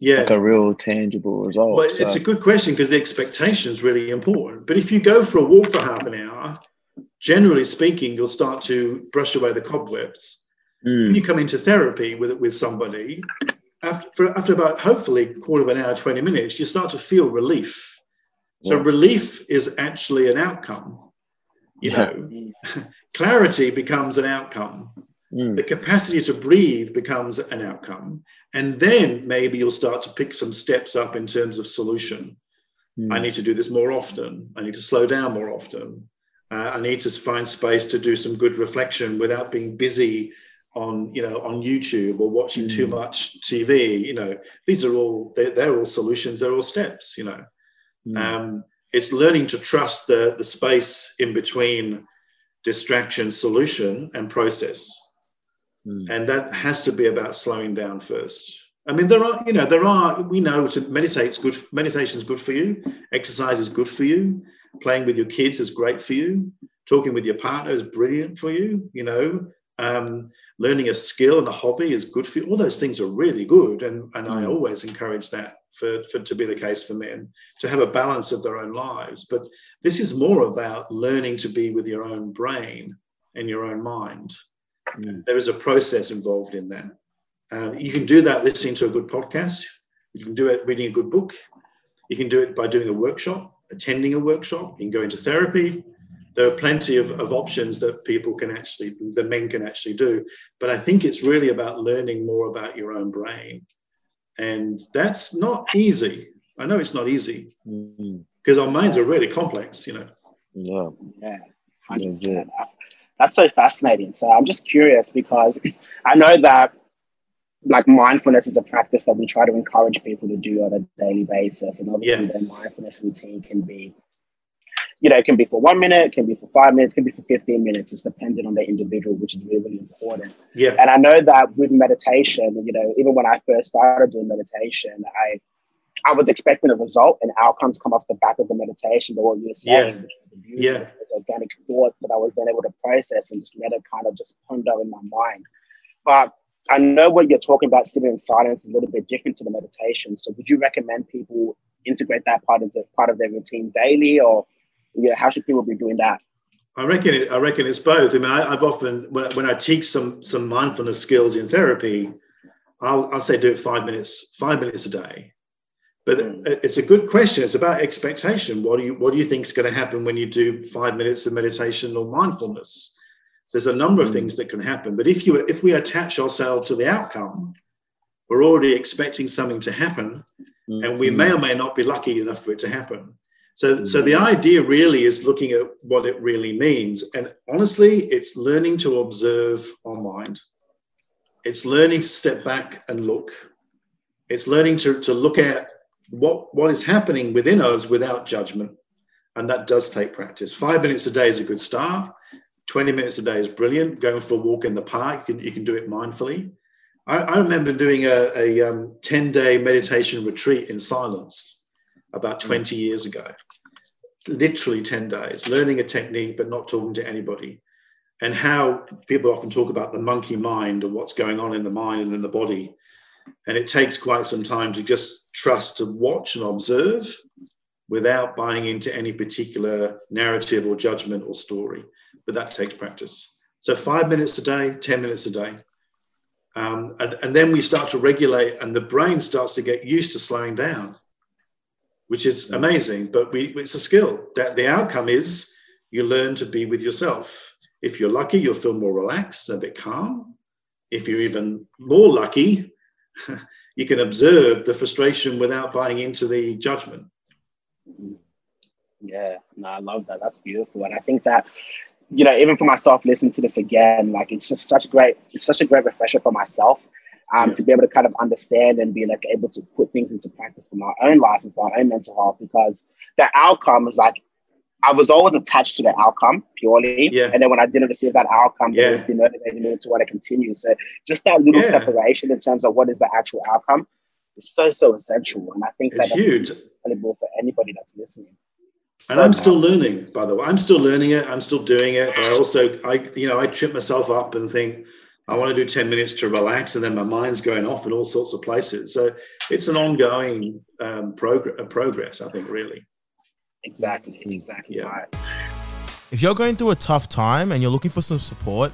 Yeah. 0.00 0.18
Like 0.18 0.30
a 0.30 0.40
real 0.40 0.74
tangible 0.74 1.44
result. 1.44 1.76
Well, 1.76 1.90
so. 1.90 2.02
it's 2.02 2.16
a 2.16 2.20
good 2.20 2.40
question 2.40 2.72
because 2.72 2.90
the 2.90 3.00
expectation 3.00 3.70
is 3.70 3.82
really 3.82 4.10
important. 4.10 4.66
But 4.66 4.76
if 4.76 4.90
you 4.90 5.00
go 5.00 5.24
for 5.24 5.38
a 5.38 5.44
walk 5.44 5.70
for 5.70 5.80
half 5.80 6.06
an 6.06 6.14
hour, 6.14 6.58
generally 7.20 7.64
speaking, 7.64 8.14
you'll 8.14 8.26
start 8.26 8.62
to 8.62 9.06
brush 9.12 9.36
away 9.36 9.52
the 9.52 9.60
cobwebs. 9.60 10.44
Mm. 10.84 11.06
When 11.06 11.14
you 11.14 11.22
come 11.22 11.38
into 11.38 11.56
therapy 11.56 12.16
with 12.16 12.32
with 12.32 12.54
somebody, 12.54 13.22
after, 13.82 14.08
for, 14.16 14.36
after 14.36 14.52
about 14.52 14.80
hopefully 14.80 15.26
quarter 15.26 15.62
of 15.62 15.68
an 15.68 15.78
hour, 15.82 15.94
20 15.94 16.20
minutes, 16.20 16.58
you 16.58 16.64
start 16.64 16.90
to 16.90 16.98
feel 16.98 17.28
relief. 17.28 18.00
So 18.64 18.76
yeah. 18.76 18.82
relief 18.82 19.48
is 19.48 19.76
actually 19.78 20.28
an 20.30 20.38
outcome 20.38 21.12
you 21.82 21.90
know 21.90 22.52
clarity 23.14 23.70
becomes 23.70 24.16
an 24.16 24.24
outcome 24.24 24.90
mm. 25.32 25.56
the 25.56 25.62
capacity 25.62 26.20
to 26.20 26.34
breathe 26.34 26.92
becomes 26.92 27.38
an 27.38 27.62
outcome 27.62 28.22
and 28.54 28.78
then 28.78 29.26
maybe 29.26 29.58
you'll 29.58 29.70
start 29.70 30.02
to 30.02 30.10
pick 30.10 30.34
some 30.34 30.52
steps 30.52 30.94
up 30.96 31.16
in 31.16 31.26
terms 31.26 31.58
of 31.58 31.66
solution 31.66 32.36
mm. 32.98 33.12
i 33.12 33.18
need 33.18 33.34
to 33.34 33.42
do 33.42 33.54
this 33.54 33.70
more 33.70 33.92
often 33.92 34.50
i 34.56 34.62
need 34.62 34.74
to 34.74 34.82
slow 34.82 35.06
down 35.06 35.32
more 35.32 35.50
often 35.50 36.08
uh, 36.50 36.72
i 36.74 36.80
need 36.80 37.00
to 37.00 37.10
find 37.10 37.46
space 37.46 37.86
to 37.86 37.98
do 37.98 38.16
some 38.16 38.36
good 38.36 38.54
reflection 38.54 39.18
without 39.18 39.50
being 39.50 39.76
busy 39.76 40.32
on 40.74 41.14
you 41.14 41.22
know 41.22 41.38
on 41.42 41.62
youtube 41.62 42.18
or 42.20 42.30
watching 42.30 42.64
mm. 42.64 42.70
too 42.70 42.86
much 42.86 43.40
tv 43.42 44.00
you 44.04 44.14
know 44.14 44.36
these 44.66 44.84
are 44.84 44.94
all 44.94 45.32
they're, 45.36 45.50
they're 45.50 45.78
all 45.78 45.84
solutions 45.84 46.40
they're 46.40 46.54
all 46.54 46.62
steps 46.62 47.16
you 47.18 47.24
know 47.24 47.44
mm. 48.06 48.16
um, 48.16 48.64
it's 48.92 49.12
learning 49.12 49.46
to 49.46 49.58
trust 49.58 50.06
the, 50.06 50.34
the 50.36 50.44
space 50.44 51.14
in 51.18 51.32
between 51.32 52.06
distraction, 52.62 53.30
solution, 53.30 54.10
and 54.14 54.30
process. 54.30 54.90
Mm. 55.86 56.10
And 56.10 56.28
that 56.28 56.54
has 56.54 56.82
to 56.82 56.92
be 56.92 57.06
about 57.06 57.36
slowing 57.36 57.74
down 57.74 58.00
first. 58.00 58.58
I 58.86 58.92
mean, 58.92 59.06
there 59.06 59.24
are, 59.24 59.42
you 59.46 59.52
know, 59.52 59.66
there 59.66 59.84
are, 59.84 60.22
we 60.22 60.40
know 60.40 60.66
to 60.68 60.80
meditate 60.82 61.28
is 61.28 61.38
good, 61.38 61.56
meditation 61.70 62.18
is 62.18 62.24
good 62.24 62.40
for 62.40 62.52
you, 62.52 62.82
exercise 63.12 63.60
is 63.60 63.68
good 63.68 63.88
for 63.88 64.04
you, 64.04 64.44
playing 64.80 65.06
with 65.06 65.16
your 65.16 65.26
kids 65.26 65.60
is 65.60 65.70
great 65.70 66.02
for 66.02 66.14
you, 66.14 66.52
talking 66.86 67.14
with 67.14 67.24
your 67.24 67.36
partner 67.36 67.70
is 67.70 67.82
brilliant 67.82 68.38
for 68.38 68.50
you, 68.50 68.90
you 68.92 69.04
know, 69.04 69.46
um, 69.78 70.30
learning 70.58 70.88
a 70.88 70.94
skill 70.94 71.38
and 71.38 71.48
a 71.48 71.52
hobby 71.52 71.92
is 71.92 72.04
good 72.04 72.26
for 72.26 72.40
you. 72.40 72.46
All 72.46 72.56
those 72.56 72.78
things 72.78 73.00
are 73.00 73.06
really 73.06 73.44
good. 73.44 73.82
And, 73.82 74.12
and 74.14 74.28
I 74.28 74.42
hmm. 74.42 74.48
always 74.48 74.84
encourage 74.84 75.30
that 75.30 75.58
for, 75.72 76.02
for 76.10 76.18
to 76.20 76.34
be 76.34 76.44
the 76.44 76.54
case 76.54 76.82
for 76.82 76.94
men 76.94 77.28
to 77.60 77.68
have 77.68 77.80
a 77.80 77.86
balance 77.86 78.32
of 78.32 78.42
their 78.42 78.58
own 78.58 78.72
lives. 78.72 79.24
But 79.24 79.46
this 79.82 79.98
is 79.98 80.18
more 80.18 80.42
about 80.42 80.92
learning 80.92 81.38
to 81.38 81.48
be 81.48 81.70
with 81.70 81.86
your 81.86 82.04
own 82.04 82.32
brain 82.32 82.96
and 83.34 83.48
your 83.48 83.64
own 83.64 83.82
mind. 83.82 84.34
Mm. 84.98 85.24
There 85.24 85.36
is 85.36 85.48
a 85.48 85.54
process 85.54 86.10
involved 86.10 86.54
in 86.54 86.68
that. 86.68 86.86
Uh, 87.50 87.72
you 87.72 87.92
can 87.92 88.06
do 88.06 88.22
that 88.22 88.44
listening 88.44 88.74
to 88.76 88.86
a 88.86 88.90
good 88.90 89.08
podcast. 89.08 89.64
You 90.14 90.24
can 90.24 90.34
do 90.34 90.48
it 90.48 90.66
reading 90.66 90.86
a 90.86 90.90
good 90.94 91.10
book. 91.10 91.34
You 92.08 92.16
can 92.16 92.28
do 92.28 92.42
it 92.42 92.54
by 92.54 92.66
doing 92.66 92.88
a 92.88 92.92
workshop, 92.92 93.54
attending 93.70 94.14
a 94.14 94.18
workshop. 94.18 94.78
You 94.78 94.86
can 94.86 94.90
go 94.90 95.02
into 95.02 95.16
therapy. 95.16 95.84
There 96.34 96.46
are 96.46 96.56
plenty 96.56 96.96
of, 96.96 97.10
of 97.20 97.32
options 97.32 97.78
that 97.80 98.04
people 98.04 98.34
can 98.34 98.56
actually, 98.56 98.96
the 99.14 99.24
men 99.24 99.48
can 99.48 99.66
actually 99.66 99.94
do. 99.94 100.24
But 100.60 100.70
I 100.70 100.78
think 100.78 101.04
it's 101.04 101.22
really 101.22 101.50
about 101.50 101.80
learning 101.80 102.24
more 102.24 102.48
about 102.48 102.76
your 102.76 102.92
own 102.92 103.10
brain 103.10 103.66
and 104.38 104.80
that's 104.94 105.34
not 105.34 105.66
easy. 105.74 106.28
I 106.58 106.66
know 106.66 106.78
it's 106.78 106.94
not 106.94 107.08
easy 107.08 107.50
because 107.64 108.58
mm-hmm. 108.58 108.60
our 108.60 108.70
minds 108.70 108.96
are 108.96 109.04
really 109.04 109.26
complex, 109.26 109.86
you 109.86 109.94
know. 109.94 110.08
Yeah. 110.54 110.88
Yeah. 111.20 111.38
100%. 111.90 112.48
That's 113.22 113.36
so 113.36 113.48
fascinating. 113.48 114.12
So 114.14 114.32
I'm 114.32 114.44
just 114.44 114.68
curious 114.68 115.08
because 115.08 115.56
I 116.04 116.16
know 116.16 116.34
that 116.42 116.74
like 117.64 117.86
mindfulness 117.86 118.48
is 118.48 118.56
a 118.56 118.62
practice 118.62 119.04
that 119.04 119.16
we 119.16 119.26
try 119.26 119.46
to 119.46 119.54
encourage 119.54 120.02
people 120.02 120.26
to 120.26 120.36
do 120.36 120.64
on 120.64 120.72
a 120.72 120.80
daily 121.00 121.22
basis. 121.22 121.78
And 121.78 121.88
obviously 121.88 122.26
yeah. 122.26 122.32
their 122.32 122.42
mindfulness 122.42 122.98
routine 123.00 123.40
can 123.40 123.60
be 123.60 123.94
you 125.00 125.10
know, 125.10 125.16
it 125.16 125.24
can 125.24 125.34
be 125.34 125.44
for 125.44 125.60
one 125.60 125.80
minute, 125.80 126.04
it 126.04 126.12
can 126.12 126.26
be 126.26 126.36
for 126.36 126.48
five 126.54 126.74
minutes, 126.74 126.94
it 126.94 126.96
can 126.96 127.04
be 127.04 127.10
for 127.10 127.22
15 127.22 127.64
minutes. 127.64 127.92
It's 127.92 128.02
dependent 128.02 128.46
on 128.46 128.54
the 128.54 128.62
individual, 128.62 129.16
which 129.16 129.34
is 129.34 129.44
really, 129.44 129.58
really 129.58 129.78
important. 129.78 130.32
Yeah. 130.54 130.76
And 130.78 130.88
I 130.88 130.96
know 130.96 131.20
that 131.20 131.56
with 131.56 131.72
meditation, 131.72 132.62
you 132.64 132.72
know, 132.72 132.94
even 132.96 133.12
when 133.12 133.26
I 133.26 133.40
first 133.44 133.68
started 133.68 134.12
doing 134.12 134.28
meditation, 134.28 135.02
I 135.04 135.40
I 136.04 136.12
was 136.12 136.28
expecting 136.28 136.70
a 136.70 136.74
result 136.74 137.18
and 137.22 137.30
outcomes 137.40 137.78
come 137.78 137.92
off 137.92 138.04
the 138.08 138.14
back 138.14 138.38
of 138.38 138.48
the 138.48 138.54
meditation, 138.54 139.14
but 139.14 139.22
what 139.22 139.38
you're 139.38 139.54
saying, 139.54 140.06
yeah, 140.46 140.78
yeah. 140.78 140.86
organic 141.14 141.50
thoughts 141.68 141.96
that 142.00 142.10
I 142.12 142.16
was 142.16 142.34
then 142.34 142.46
able 142.48 142.62
to 142.62 142.74
process 142.82 143.30
and 143.30 143.40
just 143.40 143.56
let 143.60 143.72
it 143.72 143.82
kind 143.92 144.06
of 144.06 144.16
just 144.16 144.36
ponder 144.48 144.72
in 144.80 144.90
my 144.90 145.00
mind. 145.02 145.44
But 146.04 146.32
I 146.70 146.78
know 146.78 147.08
what 147.10 147.28
you're 147.28 147.38
talking 147.38 147.68
about 147.68 147.86
sitting 147.86 148.08
in 148.08 148.18
silence 148.18 148.64
is 148.64 148.70
a 148.70 148.74
little 148.74 148.90
bit 148.90 149.08
different 149.08 149.36
to 149.38 149.44
the 149.44 149.50
meditation. 149.50 150.18
So 150.18 150.32
would 150.36 150.48
you 150.48 150.58
recommend 150.58 151.08
people 151.08 151.56
integrate 151.84 152.22
that 152.26 152.44
part 152.44 152.62
of 152.62 152.72
the 152.72 152.84
part 152.96 153.10
of 153.10 153.18
their 153.18 153.30
routine 153.30 153.72
daily 153.74 154.20
or 154.20 154.46
yeah, 154.94 155.14
how 155.16 155.30
should 155.30 155.46
people 155.46 155.62
be 155.62 155.74
doing 155.74 155.96
that? 155.96 156.20
I 156.76 156.84
reckon 156.84 157.14
it, 157.14 157.30
I 157.30 157.36
reckon 157.36 157.66
it's 157.66 157.78
both. 157.78 158.14
I 158.14 158.18
mean, 158.18 158.30
I, 158.30 158.50
have 158.50 158.62
often 158.62 159.06
when, 159.10 159.30
when 159.32 159.46
I 159.46 159.54
teach 159.54 159.88
some 159.88 160.22
some 160.22 160.48
mindfulness 160.48 161.00
skills 161.00 161.36
in 161.36 161.48
therapy, 161.48 162.12
I'll, 162.80 163.10
I'll 163.12 163.20
say 163.20 163.38
do 163.38 163.50
it 163.50 163.58
five 163.58 163.84
minutes 163.84 164.34
five 164.38 164.60
minutes 164.60 164.86
a 164.86 164.90
day. 164.90 165.31
But 166.04 166.18
mm. 166.18 166.46
it's 166.64 166.78
a 166.78 166.86
good 166.86 167.08
question. 167.08 167.44
It's 167.44 167.54
about 167.54 167.80
expectation. 167.80 168.62
What 168.62 168.78
do 168.78 168.84
you 168.84 168.94
what 168.94 169.12
do 169.12 169.18
you 169.18 169.24
think 169.24 169.46
is 169.46 169.52
going 169.52 169.72
to 169.72 169.78
happen 169.78 170.04
when 170.04 170.16
you 170.16 170.26
do 170.26 170.62
five 170.64 170.96
minutes 170.96 171.26
of 171.26 171.32
meditation 171.32 171.96
or 171.96 172.04
mindfulness? 172.04 172.98
There's 173.52 173.66
a 173.66 173.76
number 173.76 174.02
of 174.02 174.10
mm. 174.10 174.14
things 174.14 174.36
that 174.36 174.48
can 174.48 174.60
happen. 174.60 174.96
But 174.96 175.06
if 175.06 175.26
you 175.26 175.36
if 175.46 175.62
we 175.62 175.72
attach 175.72 176.18
ourselves 176.18 176.66
to 176.68 176.76
the 176.76 176.88
outcome, 176.88 177.54
we're 178.28 178.44
already 178.44 178.74
expecting 178.74 179.28
something 179.28 179.60
to 179.60 179.72
happen, 179.72 180.24
mm. 180.68 180.84
and 180.84 180.98
we 180.98 181.10
may 181.10 181.32
or 181.32 181.38
may 181.38 181.54
not 181.54 181.76
be 181.76 181.82
lucky 181.82 182.20
enough 182.20 182.44
for 182.44 182.52
it 182.52 182.58
to 182.60 182.68
happen. 182.68 183.14
So, 183.54 183.84
so 183.84 184.00
the 184.00 184.14
idea 184.14 184.62
really 184.62 185.04
is 185.04 185.24
looking 185.24 185.52
at 185.52 185.68
what 185.82 186.06
it 186.06 186.20
really 186.20 186.58
means. 186.58 187.04
And 187.14 187.34
honestly, 187.52 188.04
it's 188.06 188.36
learning 188.36 188.78
to 188.78 189.00
observe 189.00 189.70
our 189.84 190.00
mind. 190.00 190.40
It's 191.44 191.66
learning 191.66 192.00
to 192.00 192.08
step 192.08 192.44
back 192.44 192.82
and 192.88 193.06
look. 193.06 193.30
It's 194.28 194.46
learning 194.46 194.78
to, 194.78 195.00
to 195.00 195.12
look 195.12 195.36
at 195.36 195.68
what, 196.12 196.54
what 196.54 196.70
is 196.70 196.84
happening 196.84 197.32
within 197.32 197.62
us 197.62 197.88
without 197.88 198.26
judgment. 198.26 198.72
And 199.34 199.48
that 199.48 199.66
does 199.66 199.88
take 199.88 200.12
practice. 200.12 200.52
Five 200.52 200.82
minutes 200.82 201.06
a 201.06 201.10
day 201.10 201.26
is 201.28 201.38
a 201.38 201.44
good 201.44 201.60
start. 201.60 202.14
20 202.66 202.92
minutes 202.92 203.16
a 203.16 203.22
day 203.22 203.40
is 203.40 203.48
brilliant. 203.48 203.98
Going 203.98 204.20
for 204.20 204.34
a 204.34 204.38
walk 204.38 204.66
in 204.66 204.74
the 204.74 204.82
park, 204.82 205.26
you 205.26 205.34
can, 205.34 205.44
you 205.44 205.50
can 205.50 205.64
do 205.64 205.74
it 205.74 205.88
mindfully. 205.88 206.52
I, 207.06 207.16
I 207.16 207.38
remember 207.38 207.72
doing 207.72 208.04
a, 208.04 208.30
a 208.36 208.60
um, 208.60 208.96
10 209.00 209.32
day 209.32 209.56
meditation 209.56 210.24
retreat 210.26 210.68
in 210.68 210.78
silence 210.78 211.62
about 212.12 212.40
20 212.40 212.76
years 212.76 213.06
ago. 213.06 213.26
Literally 214.28 214.82
10 214.82 215.08
days, 215.08 215.48
learning 215.48 215.80
a 215.80 215.84
technique, 215.84 216.36
but 216.36 216.50
not 216.50 216.68
talking 216.68 216.94
to 216.94 217.08
anybody. 217.08 217.62
And 218.20 218.34
how 218.34 218.84
people 219.06 219.32
often 219.32 219.48
talk 219.48 219.70
about 219.70 219.94
the 219.94 219.98
monkey 219.98 220.36
mind 220.36 220.84
and 220.84 220.92
what's 220.92 221.14
going 221.14 221.40
on 221.40 221.54
in 221.54 221.64
the 221.64 221.70
mind 221.70 222.02
and 222.02 222.12
in 222.12 222.20
the 222.20 222.28
body. 222.28 222.74
And 223.46 223.56
it 223.56 223.66
takes 223.66 223.96
quite 223.96 224.26
some 224.26 224.42
time 224.42 224.74
to 224.74 224.82
just 224.82 225.21
trust 225.32 225.78
to 225.78 225.86
watch 225.86 226.36
and 226.36 226.44
observe 226.44 227.16
without 227.88 228.36
buying 228.36 228.66
into 228.66 228.94
any 228.94 229.12
particular 229.12 230.00
narrative 230.10 230.66
or 230.66 230.76
judgment 230.76 231.24
or 231.26 231.34
story. 231.34 231.84
But 232.26 232.34
that 232.36 232.54
takes 232.54 232.74
practice. 232.74 233.36
So, 233.60 233.74
five 233.74 234.08
minutes 234.08 234.38
a 234.38 234.42
day, 234.42 234.74
10 234.74 235.02
minutes 235.02 235.26
a 235.26 235.30
day. 235.30 235.58
Um, 236.54 236.96
and, 237.00 237.14
and, 237.22 237.36
then 237.36 237.50
we 237.50 237.60
start 237.60 237.90
to 237.90 237.98
regulate, 237.98 238.58
and 238.60 238.76
the 238.76 238.80
brain 238.80 239.20
starts 239.20 239.54
to 239.54 239.62
get 239.62 239.86
used 239.86 240.12
to 240.12 240.18
slowing 240.18 240.54
down, 240.54 240.96
which 242.08 242.26
is 242.26 242.50
amazing. 242.50 243.06
But 243.06 243.32
we, 243.32 243.54
it's 243.56 243.74
a 243.74 243.78
skill. 243.78 244.26
That 244.36 244.56
the 244.56 244.68
outcome 244.68 245.08
is 245.08 245.52
you 245.90 246.02
learn 246.02 246.34
to 246.36 246.46
be 246.46 246.66
with 246.66 246.82
yourself. 246.82 247.54
If 247.80 248.00
you're 248.00 248.10
lucky, 248.10 248.38
you'll 248.38 248.54
feel 248.54 248.74
more 248.74 248.92
relaxed, 248.92 249.48
a 249.48 249.56
bit 249.56 249.76
calm. 249.76 250.34
If 250.90 251.08
you're 251.08 251.20
even 251.20 251.66
more 251.78 252.12
lucky, 252.12 252.72
you 253.76 253.86
can 253.86 254.00
observe 254.00 254.64
the 254.64 254.74
frustration 254.74 255.38
without 255.38 255.72
buying 255.72 255.98
into 255.98 256.26
the 256.26 256.54
judgment. 256.56 257.06
Yeah, 259.00 259.36
no, 259.56 259.68
I 259.68 259.78
love 259.80 260.06
that. 260.06 260.20
That's 260.20 260.38
beautiful, 260.38 260.84
and 260.84 260.94
I 260.94 260.98
think 260.98 261.24
that 261.24 261.46
you 262.14 262.24
know, 262.24 262.36
even 262.36 262.56
for 262.56 262.64
myself, 262.64 263.04
listening 263.04 263.32
to 263.32 263.40
this 263.40 263.56
again, 263.56 264.12
like 264.12 264.32
it's 264.32 264.48
just 264.48 264.68
such 264.68 264.90
great, 264.90 265.16
it's 265.32 265.46
such 265.46 265.60
a 265.60 265.64
great 265.64 265.84
refresher 265.84 266.20
for 266.20 266.32
myself. 266.32 266.80
Um, 267.34 267.48
yeah. 267.48 267.54
to 267.54 267.62
be 267.62 267.72
able 267.72 267.80
to 267.80 267.88
kind 267.88 268.04
of 268.04 268.14
understand 268.20 268.78
and 268.78 268.92
be 268.92 269.06
like 269.06 269.24
able 269.32 269.48
to 269.48 269.62
put 269.74 269.90
things 269.90 270.12
into 270.12 270.28
practice 270.28 270.66
for 270.68 270.76
my 270.76 270.92
own 271.00 271.16
life 271.16 271.42
and 271.42 271.54
for 271.54 271.70
my 271.70 271.80
own 271.80 271.88
mental 271.88 272.14
health 272.14 272.36
because 272.38 272.84
the 273.16 273.26
outcome 273.34 273.88
is 273.88 273.96
like 273.96 274.22
I 274.82 274.92
was 274.92 275.10
always 275.10 275.34
attached 275.34 275.76
to 275.76 275.82
the 275.82 275.94
outcome 275.98 276.44
purely. 276.56 277.08
Yeah. 277.12 277.30
And 277.32 277.42
then 277.42 277.50
when 277.50 277.60
I 277.60 277.66
didn't 277.66 277.88
receive 277.88 278.12
that 278.14 278.26
outcome, 278.30 278.72
yeah. 278.72 278.90
it 278.90 279.06
demotivated 279.06 279.60
me 279.60 279.76
to 279.76 279.88
want 279.88 280.00
to 280.00 280.06
continue. 280.06 280.54
So 280.54 280.74
just 281.06 281.24
that 281.24 281.40
little 281.42 281.62
yeah. 281.62 281.70
separation 281.70 282.30
in 282.30 282.40
terms 282.40 282.64
of 282.64 282.74
what 282.74 282.88
is 282.88 282.98
the 282.98 283.08
actual 283.14 283.42
outcome 283.50 283.86
is 284.36 284.52
so, 284.52 284.70
so 284.70 284.94
essential. 284.94 285.52
And 285.54 285.62
I 285.64 285.70
think 285.78 285.94
it's 285.94 286.08
that 286.08 286.18
huge. 286.18 286.50
valuable 286.84 287.16
for 287.20 287.28
anybody 287.38 287.72
that's 287.76 287.96
listening. 287.96 288.36
And 289.10 289.20
I'm 289.20 289.32
still 289.32 289.58
learning, 289.58 290.08
by 290.14 290.26
the 290.26 290.34
way. 290.34 290.44
I'm 290.46 290.58
still 290.58 290.78
learning 290.78 291.10
it. 291.10 291.28
I'm 291.28 291.40
still 291.40 291.62
doing 291.62 291.94
it. 291.94 292.14
But 292.14 292.24
I 292.24 292.30
also, 292.30 292.78
I, 292.84 292.94
you 293.16 293.28
know, 293.28 293.38
I 293.38 293.48
trip 293.48 293.72
myself 293.72 294.10
up 294.10 294.34
and 294.34 294.50
think, 294.50 294.86
I 295.28 295.36
want 295.36 295.50
to 295.50 295.54
do 295.54 295.64
10 295.64 295.88
minutes 295.88 296.14
to 296.14 296.28
relax, 296.28 296.74
and 296.74 296.82
then 296.82 296.96
my 296.96 297.04
mind's 297.04 297.40
going 297.40 297.64
off 297.64 297.86
in 297.86 297.92
all 297.92 298.04
sorts 298.04 298.34
of 298.34 298.42
places. 298.42 298.92
So 298.92 299.14
it's 299.50 299.68
an 299.68 299.76
ongoing 299.76 300.64
um, 300.80 301.14
prog- 301.14 301.70
progress, 301.70 302.20
I 302.20 302.30
think, 302.30 302.48
really. 302.48 302.84
Exactly, 303.64 304.22
exactly 304.26 304.76
yeah. 304.76 304.84
right. 304.84 305.08
If 306.10 306.20
you're 306.20 306.34
going 306.34 306.56
through 306.56 306.70
a 306.70 306.76
tough 306.76 307.08
time 307.08 307.52
and 307.52 307.62
you're 307.62 307.70
looking 307.70 307.90
for 307.90 308.02
some 308.02 308.18
support, 308.18 308.72